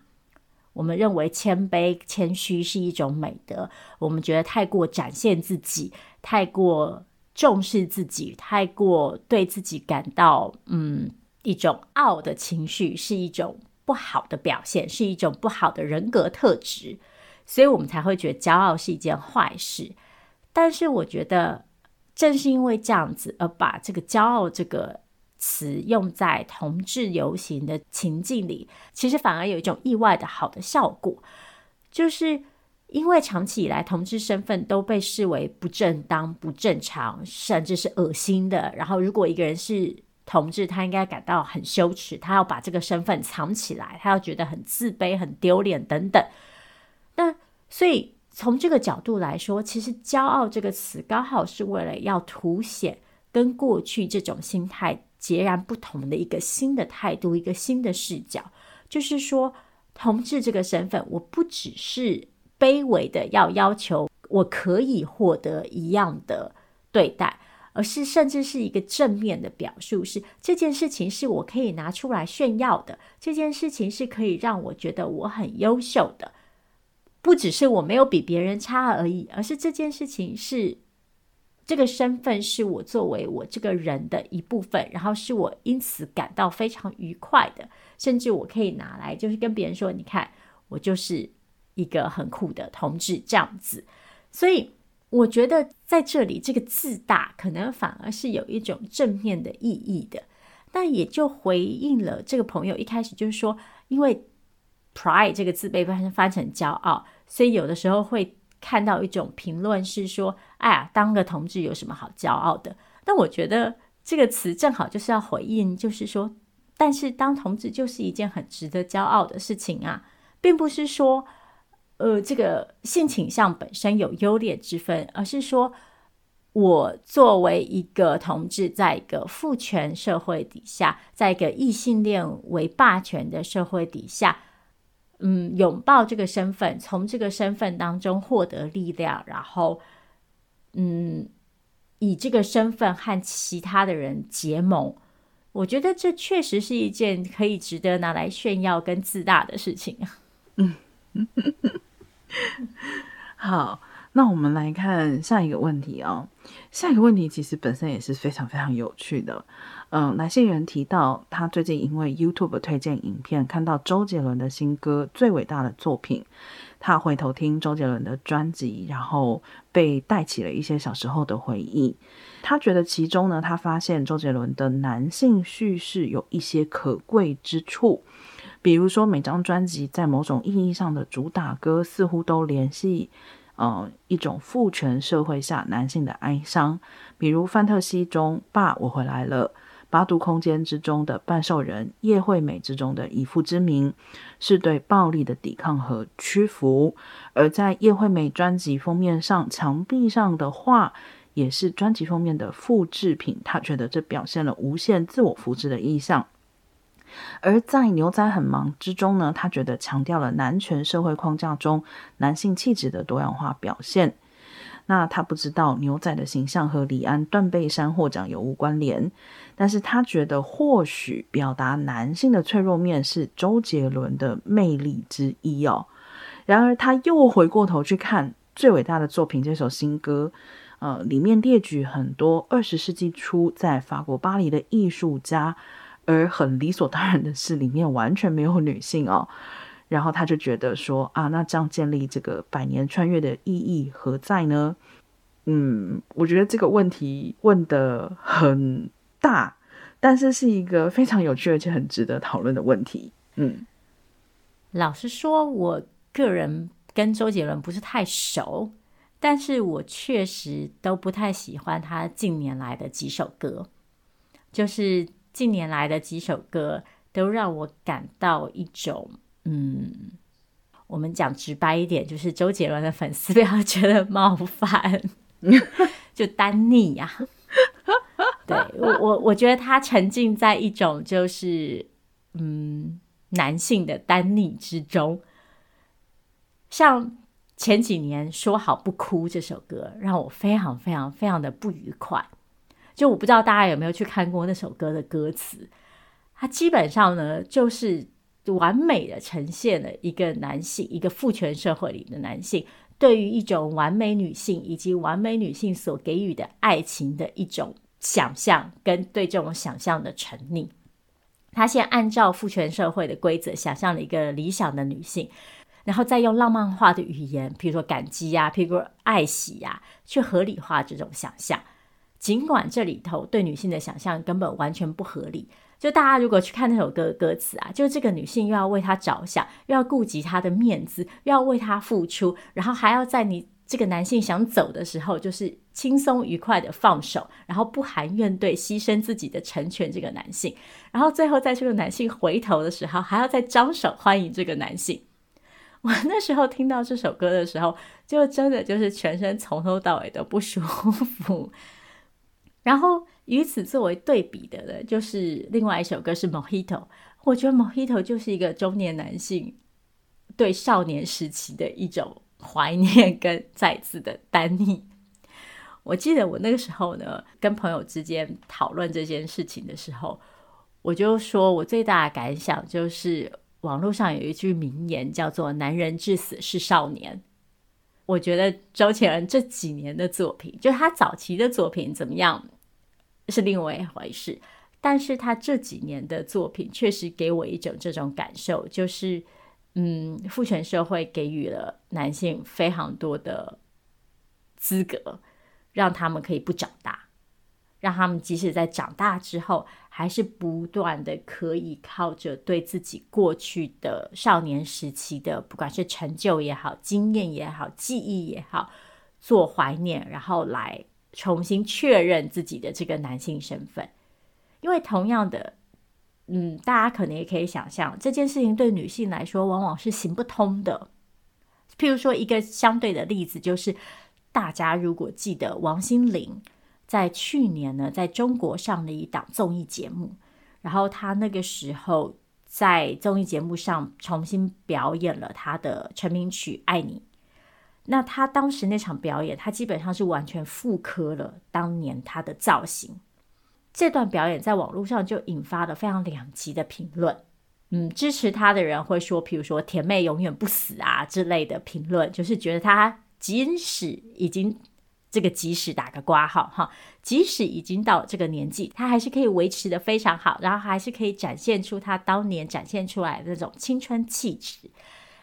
[0.74, 3.70] 我们认为谦卑、谦虚是一种美德。
[4.00, 5.94] 我们觉得太过展现自己，
[6.24, 7.06] 太过
[7.36, 11.12] 重视自己，太过对自己感到嗯。
[11.46, 17.00] 一种傲的情绪是一种不好的表现，是一种不好的人格特质，
[17.46, 19.94] 所以我们才会觉得骄傲是一件坏事。
[20.52, 21.66] 但是我觉得，
[22.16, 25.02] 正是因为这样子，而把这个“骄傲”这个
[25.38, 31.22] 词用在同志游行的情境里，其实反而有一种意外的好的效果，
[31.92, 32.42] 就是
[32.88, 38.74] 因为长期以来同志身份都被视为不正当、不正常，甚至是恶心的。
[38.76, 39.96] 然后，如果一个人是
[40.26, 46.24] 同志，他应该感到很羞耻，他要把这个身份藏起来，他要觉得很自卑、很丢脸等等。
[47.16, 47.36] 那
[47.70, 52.98] 所以从这个角度来说，其实“骄傲”这个词刚好是为了要凸显
[53.32, 58.52] 跟过去这种心态截然不同的一个新的态度，一个新的视角，
[58.90, 59.54] 就是说，
[59.94, 62.28] 同志这个身份，我不只是
[62.60, 66.54] 卑微的要要求我可以获得一样的
[66.92, 67.40] 对待。
[67.76, 76.32] 而是甚至是一个正面的表述，是这件事情是我可以拿出来炫耀的，这件事情是可以让我觉得我很优秀的，
[77.22, 80.78] 不只是我没有比别人差而已，而是这件事情是
[81.68, 87.68] 这个身份是我作为我这个人的一部分，然后是我因此感到非常愉快的，
[87.98, 90.32] 甚至我可以拿来就是跟别人说，你看
[90.70, 91.30] 我就是
[91.74, 93.84] 一个很酷的同志这样子，
[94.32, 94.72] 所以。
[95.12, 100.24] 我觉得在这里，这个自大可能反而是有一种正面的意义的，
[100.72, 103.56] 但也就回应了这个朋友一开始就是说，
[103.88, 104.26] 因为
[104.94, 112.76] pride 这个字被翻翻成骄傲，所以有的时候会看到一种评论是说，哎呀，当个同志有什么好骄傲的？
[113.06, 116.36] 但我觉得这个词正好就是要回应，就是说，
[116.76, 120.04] 但是当同志就是一件很值得骄傲的事情啊，
[120.42, 121.26] 并不是说。
[121.98, 125.72] 呃，这个性倾向本身有优劣之分，而是说，
[126.52, 134.40] 我作为一个同志，在一个父权社会底下，在一个异性恋为霸权的社会底下，
[135.20, 139.80] 嗯，拥抱这个身份，从这个身份当中获得力量，然后，
[140.74, 141.30] 嗯，
[142.00, 144.94] 以这个身份和其他的人结盟，
[145.54, 149.98] 我觉得这确实是一件可以值得拿来炫耀跟自大的事情。
[150.58, 150.76] 嗯。
[153.36, 153.82] 好，
[154.14, 156.28] 那我们来看下一个问题哦，
[156.72, 159.46] 下一个问题其实本身也是非常非常有趣的。
[159.90, 166.22] 嗯，来信人提到他最近因为 YouTube 推荐影片看到周杰伦的新歌《最伟大的作品》，
[166.80, 169.42] 他回头听周杰伦的专辑，然后
[169.72, 171.96] 被带起了一些小时候的回忆。
[172.42, 178.04] 他觉得其中呢，他发现周杰伦的男性叙事有一些可贵之处。
[178.66, 183.12] 比如说，每张专辑在某种意义上的主打歌，似乎都联系，
[183.58, 186.80] 呃，一种父权社会下男性的哀伤。
[187.20, 189.50] 比如《范特西》中“爸，我回来了”，
[189.92, 193.94] 《八度空间》之中的“半兽人”，《叶惠美》之中的“以父之名”，
[194.42, 196.96] 是对暴力的抵抗和屈服。
[197.34, 200.92] 而在叶惠美专辑封面上，墙壁上的画
[201.36, 203.40] 也是专辑封面的复制品。
[203.46, 206.26] 他觉得这表现了无限自我复制的意象。
[207.42, 211.84] 而在牛仔很忙之中呢，他觉得强调了男权社会框架中
[212.18, 214.16] 男性气质的多样化表现。
[214.88, 219.12] 那他不知道牛仔的形象和李安断背山获奖有无关联，
[219.56, 225.88] 但是他觉得或许表达男性的脆弱面是周杰伦的魅力之一哦。
[226.46, 230.32] 然而他又回过头去看最伟大的作品这首新歌，
[230.78, 235.56] 呃，里面列举很多二十世纪初在法国巴黎的艺术家。
[236.06, 239.28] 而很理所当然的是，里面完全没有女性哦。
[239.88, 244.76] 然后他就觉得说啊，那这样建立这个百年穿越的意义何在呢？
[245.46, 248.90] 嗯，我觉得这个问题问得很
[249.20, 249.56] 大，
[250.00, 253.12] 但是是一个非常有趣而且很值得讨论的问题。
[253.36, 253.66] 嗯，
[254.72, 255.82] 老实说，我
[256.12, 258.72] 个人跟周杰伦不是太熟，
[259.20, 263.68] 但是我确实都不太喜欢他近年来的几首歌，
[264.52, 265.08] 就是。
[265.36, 266.82] 近年来的几首歌
[267.12, 269.12] 都让我感到一种，
[269.44, 270.12] 嗯，
[270.88, 275.02] 我们讲直白一点，就是周杰伦的粉丝不要觉得冒犯，
[276.16, 277.28] 就单逆呀、啊。
[278.48, 281.86] 对，我我我觉得他沉浸在一种就是
[282.36, 285.20] 嗯男性的单逆之中，
[286.70, 287.18] 像
[287.58, 292.26] 前几年说好不哭这首歌，让我非常非常非常的不愉快。
[292.96, 295.70] 就我不知道大家有没有去看过那首歌的歌词，
[296.34, 298.08] 它基本上呢就是
[298.46, 302.66] 完美的呈现了一个男性，一个父权社会里的男性
[302.98, 310.70] 对于一种完美女性以及完美女性所给予的爱情的一种想象，跟对这种想象的沉溺。
[311.52, 315.30] 他先按照父权社会的规则想象了一个理想的女性，
[315.84, 321.60] 然后再用浪漫化的语言，譬如说感激呀、啊，譬如说爱惜呀、去合理化这种想象。
[322.20, 325.48] 尽管这里头对女性的想象根本完全不合理，
[325.78, 340.56] 就大家如果去看那首歌的歌词啊，就这个女性又要为他着想，又要顾及他的面子，又要为他付出，然后还要在你这个男性想走的时候，就是轻松愉快的放手，然后不含怨怼牺牲自己的成全这个男性，
[340.92, 345.02] 然后最后在这个男性回头的时候，还要再张手欢迎这个男性。
[345.82, 347.76] 我那时候听到这首歌的时候，
[348.08, 351.52] 就真的就是全身从头到尾都不舒服。
[352.66, 356.66] 然后与此作为对比的呢，就是另外一首歌是《Mojito》。
[357.24, 359.56] 我觉得《Mojito》就是一个中年男性
[360.36, 364.84] 对少年时期的一种怀念跟再次的单逆。
[365.84, 370.20] 我记得我那个时候呢，跟朋友之间讨论这件事情的时候，
[370.82, 377.22] 我就说我最大的感想就是，网络上有一句名言叫做“男人至死是少年”。
[378.08, 382.48] 我觉得周杰伦这几年的作品，就他早期的作品怎么样？
[383.30, 384.40] 是另外一回事，
[384.80, 389.24] 但是他这几年的作品确实给我一种这种感受，就是，
[389.74, 393.58] 嗯，父权社会给予了男性非常多的
[394.56, 395.20] 资格，
[395.74, 397.08] 让他们可以不长大，
[397.80, 408.70] 让他们即使在长大之后，还是不断的可以靠着对自己过去的少年时期的，不管是成就也好、经验也好、记忆也好，
[409.20, 410.86] 做怀念，然后来。
[411.16, 413.90] 重新确认自己的这个男性身份，
[414.60, 415.54] 因为同样的，
[416.28, 420.90] 嗯，大家可能也可以想象，这件事情对女性来说往往是行不通的。
[421.78, 423.76] 譬如说，一个相对的例子就是，
[424.32, 426.42] 大家如果记得王心凌
[426.86, 430.16] 在去年呢，在中国上了一档综艺节目，
[430.62, 437.02] 然后她那个时候在综艺节目上重新表演了她的成名曲《爱你》。
[437.86, 443.00] 那他当时那场表演，他基本上是完全复刻了当年他的造型。
[443.74, 447.18] 这段表演在网络上就引发了非常两极的评论。
[447.70, 454.58] 嗯，支持他的人会说，譬如说“甜妹永远不死”啊之类的评论，就是觉得他即使已经
[455.12, 456.70] 这个即使打个括号哈，
[457.02, 464.70] 即使已经到这个年纪，他还是可以维持得非常好，然后还是可以展现出他当年展现出来的那种青春气质。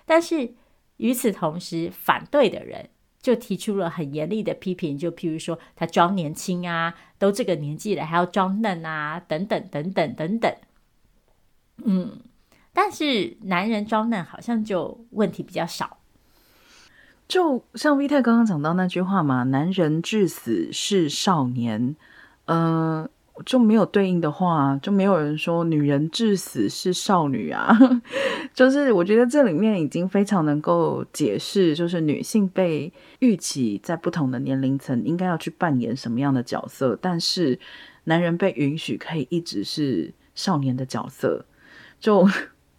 [0.04, 0.52] 但是
[0.96, 2.88] 与此同时，反对的人
[3.20, 10.54] 就提出了很严厉的批评，就譬如说他装年轻啊，都这个年纪了还要装嫩啊，等等等等等等。
[11.84, 12.20] 嗯，
[12.72, 15.98] 但是男人装嫩好像就问题比较少。
[17.28, 21.96] 就像 Vita 刚刚讲到那句话嘛，“男人至死是少年”，
[22.44, 23.08] 呃，
[23.46, 27.76] 就没有对应的话，就没有人说“女人至死是少女”啊。
[28.54, 37.58] 就是我觉得这里面已经非常能够解释，就是女性被预期在不同的年龄层应该要去扮演什么样的角色，但是
[38.04, 41.44] 男人被允许可以一直是少年的角色。
[41.98, 42.28] 就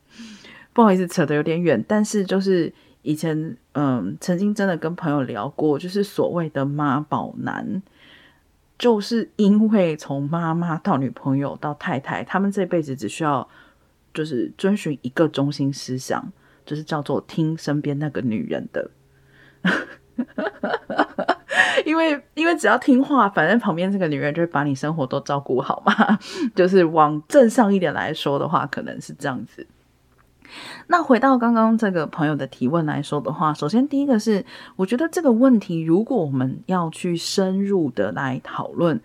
[0.73, 2.73] 不好意思，扯得有点远，但是就是。
[3.05, 7.83] 以前，嗯，曾经真的跟朋友聊过，就是所谓的妈宝男，
[8.77, 13.47] 就是因为从妈妈到女朋友到太太，他们这辈子只需要
[14.13, 16.31] 就是遵循一个中心思想，
[16.65, 18.91] 就是叫做听身边那个女人的，
[21.85, 26.19] 因为因为只要听话，反正旁边这个女人就会把你生活都照顾好嘛，
[26.55, 29.65] 就是往正向一点来说的话，可能是这样子。
[30.87, 34.45] 那回到刚刚这个朋友的提问来说的话，首先第一个是，
[34.75, 38.99] 我觉得这个问题如果我们要去深入的来讨论，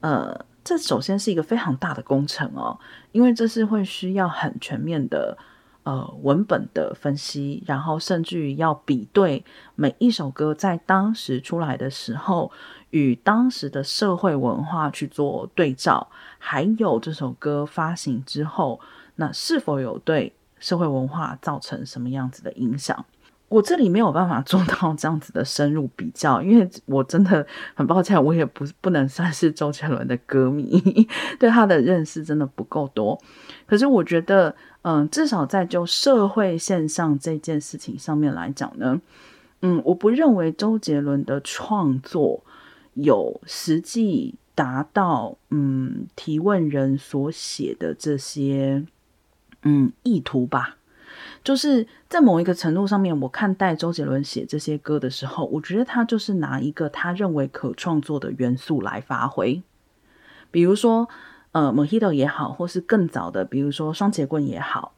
[0.00, 2.78] 呃，这首先是一个非常大的工程哦，
[3.12, 5.36] 因为这是会需要很全面的
[5.82, 9.44] 呃文本的分析，然后甚至于要比对
[9.74, 12.52] 每一首歌在当时出来的时候
[12.90, 18.80] 与当时的社会文化去做对照，还有这首歌发行之后，
[19.16, 23.04] 那是否有对社会文化造成什么样子的影响？
[23.48, 27.44] 我这里没有办法做到这样子的深入比较，因为我真的
[27.74, 30.80] 很抱歉，我也不不能算是周杰伦的歌迷，
[31.36, 33.20] 对他的认识真的不够多。
[33.66, 39.00] 可是我觉得，嗯，至少在就社会现象这件事情上面来讲呢，
[39.62, 42.44] 嗯，我不认为周杰伦的创作
[42.94, 48.86] 有实际达到嗯提问人所写的这些。
[49.62, 50.76] 嗯，意图吧，
[51.44, 59.62] 就是在某一个程度上面，我看待周杰伦写这些歌的时候，我觉得他就是拿一个他认为可创作的元素来发挥，
[60.50, 61.08] 比如说，
[61.52, 64.94] 呃，Mojito 也好，或是更早的，比如说双截棍也好，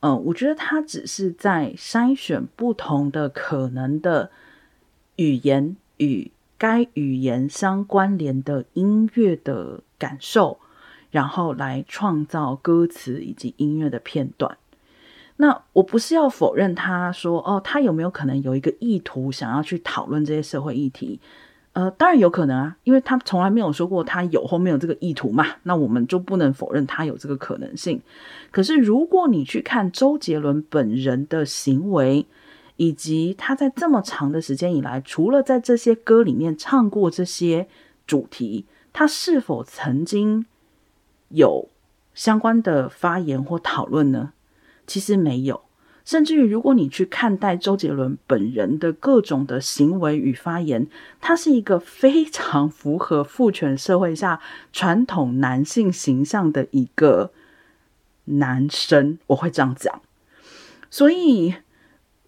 [0.00, 4.32] 嗯、呃，我觉得他只是在筛选不同的可能的
[5.14, 10.58] 语言与该语言相关联的音乐的感受。
[11.12, 14.58] 然后来创造歌词以及音乐的片段。
[15.36, 21.20] 那我不是要否认他说哦，他有没有可能有一个意图想要去讨论这些社会议题？
[21.72, 25.46] 呃，当然有可能啊，因为他从来没有说过他有或没有这个意图嘛。
[25.62, 28.00] 那我们就不能否认他有这个可能性。
[28.50, 32.26] 可是如果你去看周杰伦本人的行为，
[32.76, 37.66] 以及他在这么长的时间以来，除了在这些歌里面唱过这些
[38.06, 40.44] 主题，他是否曾经
[41.32, 41.68] 有
[42.14, 44.32] 相关的发言或讨论呢？
[44.86, 45.62] 其实没有，
[46.04, 50.88] 甚至于如果你去看待周杰伦本人的各种的行为与发言，
[51.20, 54.40] 他是一个非常符合父权社会下
[54.72, 57.30] 传统男性形象的一个
[58.24, 60.02] 男生，我会这样讲。
[60.90, 61.54] 所以，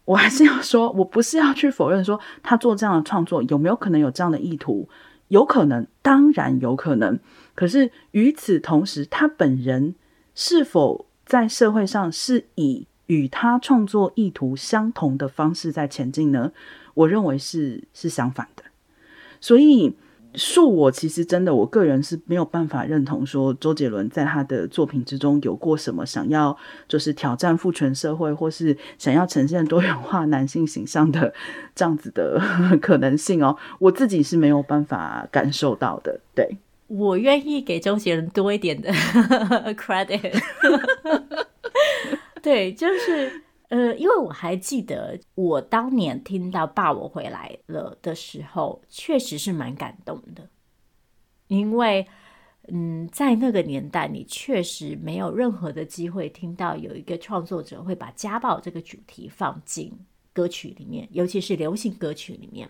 [0.05, 4.89] 我还是要说，我不是要去否认说他做这样的创作有没有可能有这样的意图，
[5.29, 7.19] 有可能，当然有可能。
[7.55, 9.95] 可是与此同时，他本人
[10.35, 16.53] 是否在社会上是以与他创作意图相同的方式在前进呢？
[16.95, 18.65] 我认为是是相反的。
[19.41, 19.95] 所以，
[20.35, 26.57] 恕我其实真的，我个人是没有办法认同说周杰伦在他的作品之中有过什么想要
[26.89, 31.33] 就是挑战父权社会，或是想要呈现多元化男性形象的
[31.75, 32.41] 这样子的
[32.83, 33.57] 可能性哦。
[33.79, 36.57] 我自己是没有办法感受到的，对。
[36.87, 38.93] 我愿意给周杰伦多一点的
[39.75, 40.41] credit，
[42.43, 50.49] 对，就是呃，因为我还记得我当年听到《爸，我回来了》的时候，确实是蛮感动的，
[51.49, 52.07] 因为
[52.69, 59.93] 嗯，在那个年代，你确实没有任何的机会听到有一个创作者会把家暴这个主题放进
[60.33, 62.69] 歌曲里面，尤其是流行歌曲里面，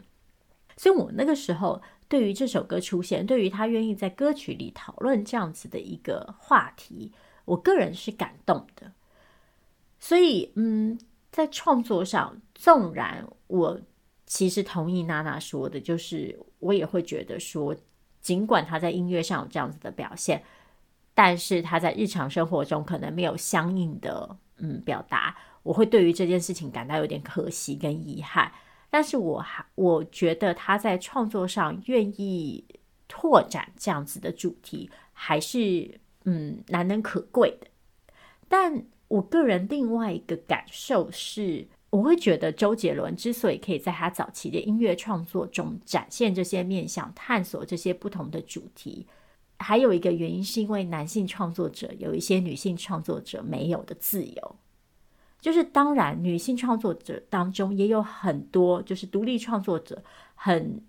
[0.76, 1.82] 所以我那个时候。
[2.06, 7.10] 对于这首歌出现，对于他愿意在歌曲里讨论这样子的一个话题，
[7.46, 8.92] 我个人是感动的。
[9.98, 10.96] 所以，嗯，
[11.32, 13.80] 在创作上，纵然我
[14.26, 17.74] 其实同意娜娜说的，就是我也会觉得说，
[18.20, 20.44] 尽管他在音乐上有这样子的表现，
[21.14, 28.52] 但是他在日常生活中可能没有相应的嗯表达，我会对于这件事情感到有点可惜跟遗憾。
[28.94, 32.64] 但是我还我觉得他在创作上愿意
[33.08, 37.66] 拓展这样子的主题，还是嗯难能可贵的。
[38.48, 49.04] 但我个人另外一个感受是，我会觉得周杰伦之所以可以在他早期的音乐创作中展现这些面向、探索这些不同的主题，
[49.58, 54.56] 还有一个原因是因为男性创作者有一些女性创作者没有的自由。
[55.44, 60.02] 就是当然，女性创作者当中也有很多，就是独立创作者，
[60.34, 60.80] 很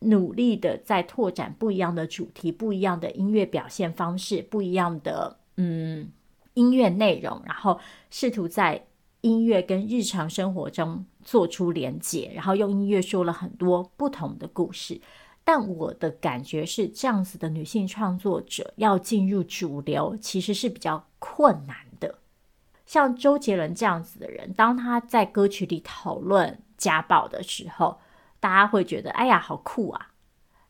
[0.00, 6.08] 努力的在拓展不一样的主题、不一样的音乐表现方式、不一样的嗯
[6.54, 7.78] 音乐内容，然后
[8.10, 8.84] 试图在
[9.20, 15.00] 音乐跟日常生活中做出连接，然后用音乐说了很多不同的故事。
[15.44, 21.85] 但我的感觉是，这样子的女性创作者要进入主流，其实是比较困难。
[22.86, 27.98] 像周杰伦这样子的人，当他在歌曲里讨论家暴的时候，
[28.40, 30.12] 大家会觉得哎呀，好酷啊！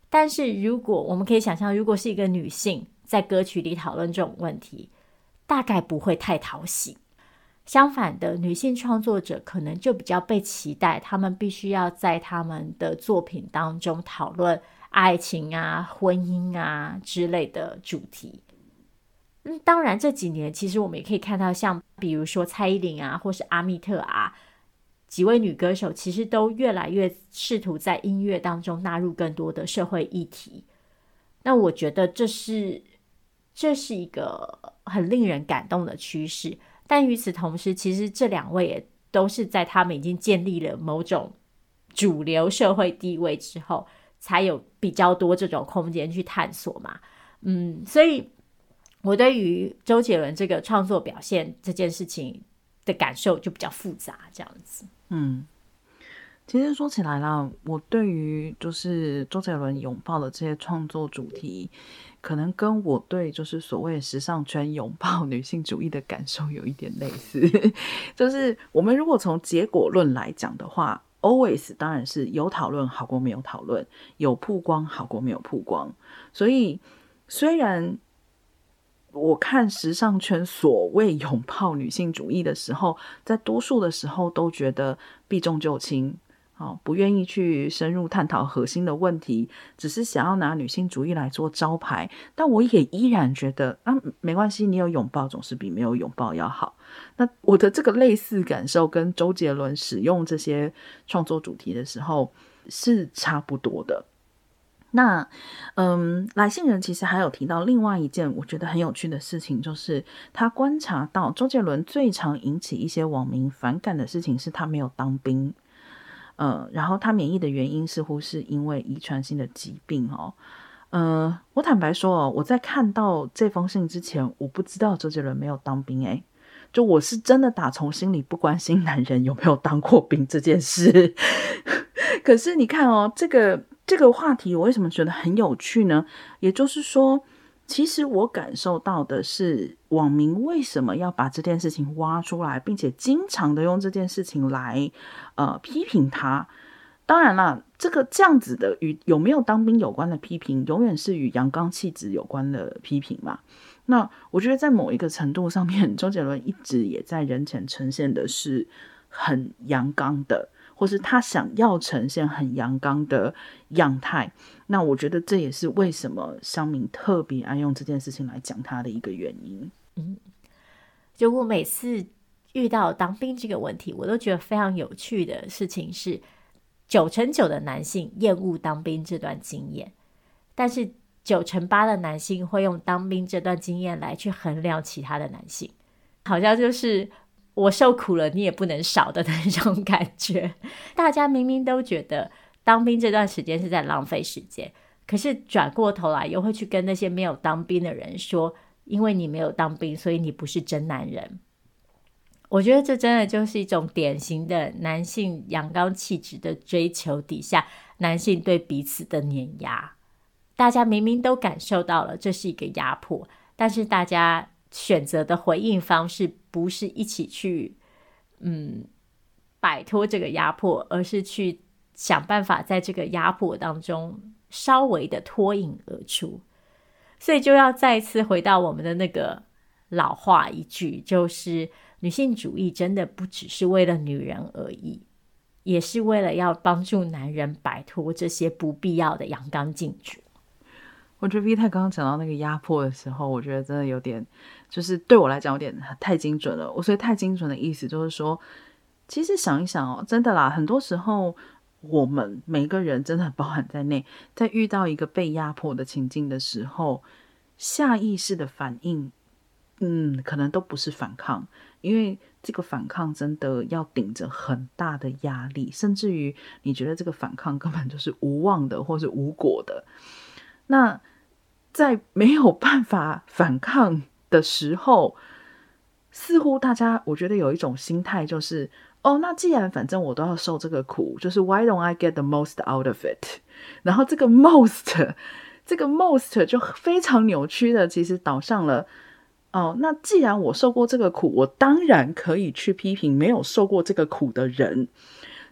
[0.09, 4.91] 但是如果我们可以想象，如果是一个女性在歌曲里讨论这种问题，
[5.47, 6.97] 大概不会太讨喜。
[7.67, 14.59] 相反的，女性创作者可能就比较被期待，他们必须要在他们的作品当中讨论
[14.91, 18.41] 爱情啊、婚姻啊之类的主题。
[19.49, 24.37] 嗯，当然这几年其实我们也可以看到，像比如说蔡依林啊，或是阿密特啊，
[25.07, 30.65] 几位女歌手，其实都越来越试图在音乐当中纳入更多的社会议题。
[31.45, 32.83] 那我觉得这是
[33.55, 36.59] 这是一个很令人感动的趋势。
[36.89, 41.33] 但与此同时，其实这两位也都是在他们已经建立了某种
[41.95, 43.87] 主流社会地位之后，
[44.19, 46.99] 才有比较多这种空间去探索嘛。
[47.43, 48.29] 嗯，所以。
[49.07, 52.43] 我对于周杰伦这个创作表现这件事情
[52.85, 54.85] 的感受就比较复杂，这样子。
[55.11, 55.47] 嗯，
[56.45, 61.71] 其实说起来啦，我对于就是周杰伦拥抱的这些创作主题，
[62.21, 67.49] 可能跟我对就是所谓时尚圈拥抱女性主义的感受有一点类似。
[68.17, 73.87] 就是我们如果从结果论来讲的话，always 当然是有讨论好过没有讨论，
[74.17, 75.95] 有曝光好过没有曝光。
[76.33, 76.81] 所以
[77.29, 77.97] 虽然。
[79.17, 84.97] 我看时尚圈所谓拥抱女性主义的时候，在多数的时候都觉得
[85.27, 86.15] 避重就轻，
[86.59, 89.49] 哦，不愿意去深入探讨核心的问题，
[89.79, 92.11] 只是想要拿女性主义来做招牌。
[92.35, 96.77] 但我也依然觉得啊，没关系，你有拥抱总是比没有拥抱要好。
[97.17, 100.73] 那我的这个类似感受跟周杰伦使用这些
[101.07, 102.31] 创作主题的时候
[102.69, 104.05] 是差不多的。
[104.97, 105.29] 那，
[105.75, 115.53] 嗯，来信人其实还有提到另外一件我觉得很有趣的事情，就是他观察到周杰伦最常引起一些网民反感的事情是他没有当兵，
[116.37, 120.33] 呃，然后他免疫的原因似乎是因为遗传性的疾病哦，
[120.89, 126.25] 呃，我坦白说哦，我在看到这封信之前，我不知道周杰伦没有当兵，诶，
[126.73, 131.15] 就我是真的打从心里不关心男人有没有当过兵这件事，
[132.25, 133.63] 可是你看哦，这个。
[133.87, 136.05] 这个话题我为什么觉得很有趣呢？
[136.41, 137.23] 也就是说，
[137.67, 144.91] 其实我感受到的是，网民为什么要把这件事情挖出来，并且经常的用这件事情来
[145.37, 146.49] 呃批评他。
[147.07, 153.39] 当然了，这个这样子的与有没有当兵有关的批评，永远是与阳刚气质有关的批评嘛。
[153.85, 158.67] 那我觉得在某一个程度上面， 周杰伦一直也在人前呈现的是
[159.09, 160.49] 很阳刚的。
[160.79, 163.35] 或是他想要呈现很阳刚的
[163.71, 164.31] 样态，
[164.67, 169.71] 那我觉得这也是为什么乡民特别爱用这件事情来讲他的一个原因。
[169.95, 170.19] 嗯，
[171.17, 172.05] 就我每次
[172.53, 176.21] 遇到当兵这个问题，我都觉得非常有趣的事情是，
[176.87, 179.91] 九成九的男性厌恶当兵这段经验，
[180.55, 180.91] 但是
[181.25, 185.71] 九成八的男性会用当兵这段经验来去衡量其他的男性，
[186.27, 187.09] 好像就是。
[187.57, 190.55] 我受苦了，你也不能少的 那种感觉。
[190.95, 192.31] 大家明明都觉得
[192.63, 194.71] 当兵这段时间是在浪费时间，
[195.07, 198.55] 可是转过头来又会去跟那些没有当兵的人说，
[198.85, 201.41] 因为你没有当兵，所以你不是真男人。
[202.51, 207.67] 我觉得这真的就是一种典型的男性阳刚气质的追求底下，
[207.99, 209.93] 男性对彼此的碾压。
[210.57, 213.27] 大家明明都感受到了这是一个压迫，
[213.57, 214.51] 但是大家。
[214.77, 217.75] 选择的回应方式不是一起去，
[218.41, 218.85] 嗯，
[219.59, 221.63] 摆脱这个压迫，而是去
[221.95, 224.21] 想办法在这个压迫当中
[224.51, 226.43] 稍微的脱颖而出。
[227.19, 229.45] 所以就要再次回到我们的那个
[229.89, 231.71] 老话一句，就是
[232.01, 235.03] 女性主义真的不只是为了女人而已，
[235.63, 240.19] 也是为了要帮助男人摆脱这些不必要的阳刚禁锢。
[241.19, 244.25] 我觉得 V 太刚刚讲到那个压迫的时候，我觉得真的有点，
[244.69, 246.73] 就是对我来讲有点太精准了。
[246.73, 248.39] 我所以太精准的意思就是说，
[249.09, 251.37] 其实想一想哦，真的啦，很多时候
[251.81, 254.05] 我们每个人真的很包含在内，
[254.35, 257.03] 在遇到一个被压迫的情境的时候，
[257.57, 259.13] 下意识的反应，
[259.81, 261.47] 嗯，可能都不是反抗，
[261.81, 269.85] 因为这个反抗真的要顶着很大的压力，甚至于你觉得这个反抗根本就是无望的，或是无果的。
[270.67, 271.01] 那
[271.73, 275.17] 在没有办法反抗的时候，
[276.11, 278.71] 似乎大家我觉得有一种心态，就是
[279.03, 283.41] 哦，那既然反正我都要受这个苦，就是 Why don't I get the most out of it？
[283.83, 285.15] 然后这个 most，
[285.65, 288.87] 这个 most 就非常扭曲的，其实导向了
[289.53, 294.89] 哦，那既然我受过这个苦，我当然可以去批评没有受过这个苦的人。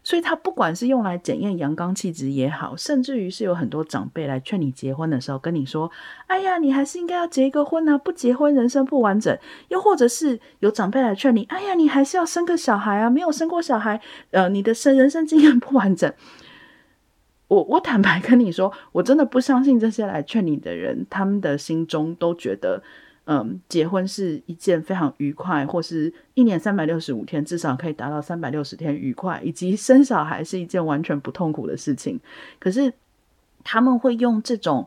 [0.07, 5.90] 所以，他不管是用来检验阳刚气质也好，甚至于是有很多长辈来劝你结婚的时候，跟你说
[6.28, 9.34] ：“哎呀，你还是应该要结一个婚啊，不结婚人生不完整。”
[9.68, 13.98] 又或者是有长辈来劝你：“哎呀，你还是要生个小孩啊，没有生过小孩，
[14.30, 16.12] 呃，你的生人生经验不完整。”
[17.48, 22.82] 我我坦白跟你说，我真的不相信这些来劝你的人，他们的心中都觉得。
[23.27, 32.20] 嗯，结婚是一件非常愉快，或是一年三百六十五天至少可以达到三百六十天愉快，以及生小孩是一件完全不痛苦的事情。
[32.59, 32.93] 可是
[33.62, 34.87] 他们会用这种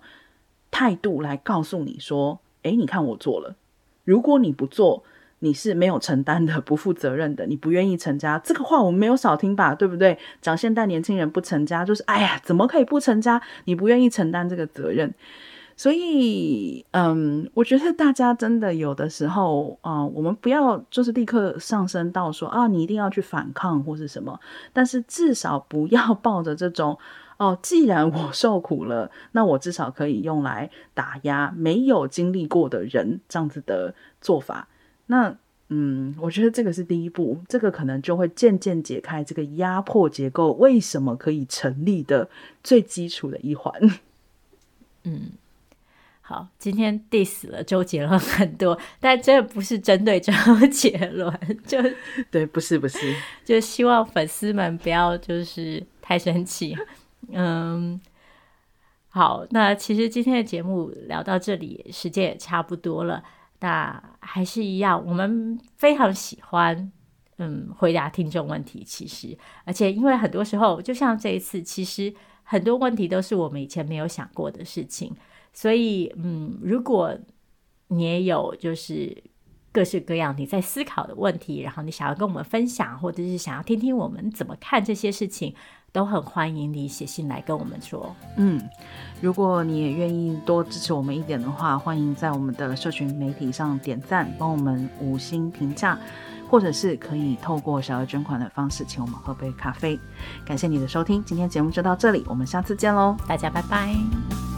[0.70, 3.56] 态度来告诉你说：“诶，你看我做了。
[4.04, 5.04] 如果你不做，
[5.40, 9.74] 你是没有承担的、不负责任的，你不愿意成家。”这个话我们没有少听吧？
[9.74, 10.16] 对不对？
[10.44, 13.42] 讲现代年轻人不成家，就是哎呀，怎么可以不成家？
[13.66, 15.12] 你不愿意承担这个责任。
[15.80, 24.40] 所以，嗯，我觉得大家真的有的时候，啊、我们不要就是立刻上升到说啊，你一定要去反抗或是什么，
[24.74, 26.98] 但是至少不要抱着这种
[27.38, 34.68] 哦，既然我受苦了，那我至少可以用来打压没有经历过的人这样子的做法。
[35.06, 35.38] 那，
[35.70, 42.28] 嗯，我觉得这个是第一步，这个可能就会渐渐解开这个压迫结构为什么可以成立的
[42.64, 43.72] 最基础的一环。
[45.06, 45.34] 嗯。
[46.30, 50.34] 好，今天 diss 了周杰伦很多，但这不是针对周
[50.70, 51.34] 杰伦，
[51.66, 51.78] 就
[52.30, 53.16] 对，不是不是，
[53.46, 56.76] 就希望粉丝们不要就是太生气。
[57.32, 57.98] 嗯，
[59.08, 63.24] 好，那其实今天的节目聊到这里，时间也差不多了。
[63.62, 66.92] 那还是一样，我们非常喜欢
[67.38, 68.84] 嗯回答听众问题。
[68.86, 72.14] 其实，而且因为很多时候，就像这一次，其实
[72.44, 75.16] 很多问题都是我们以前没有想过的事情。
[75.58, 77.18] 所以，嗯，如果
[77.88, 79.24] 你也有就是
[79.72, 85.56] 各式各样你在思考的问题，然后你想要跟我们分享，或者是想要听听我们怎么看这些事情，
[85.92, 88.16] 都很欢迎你写信来跟我们说。
[88.36, 88.62] 嗯，
[89.20, 96.00] 如果你也愿意多支持我们一点的话，欢迎在我们的社群媒体上点赞，帮我们五星评价，
[96.48, 100.00] 或者是可以透过小额捐款的方式请我们喝杯咖啡。
[100.46, 104.57] 感谢你的收听，今天节目就到这里，我们下次见喽，大家拜拜。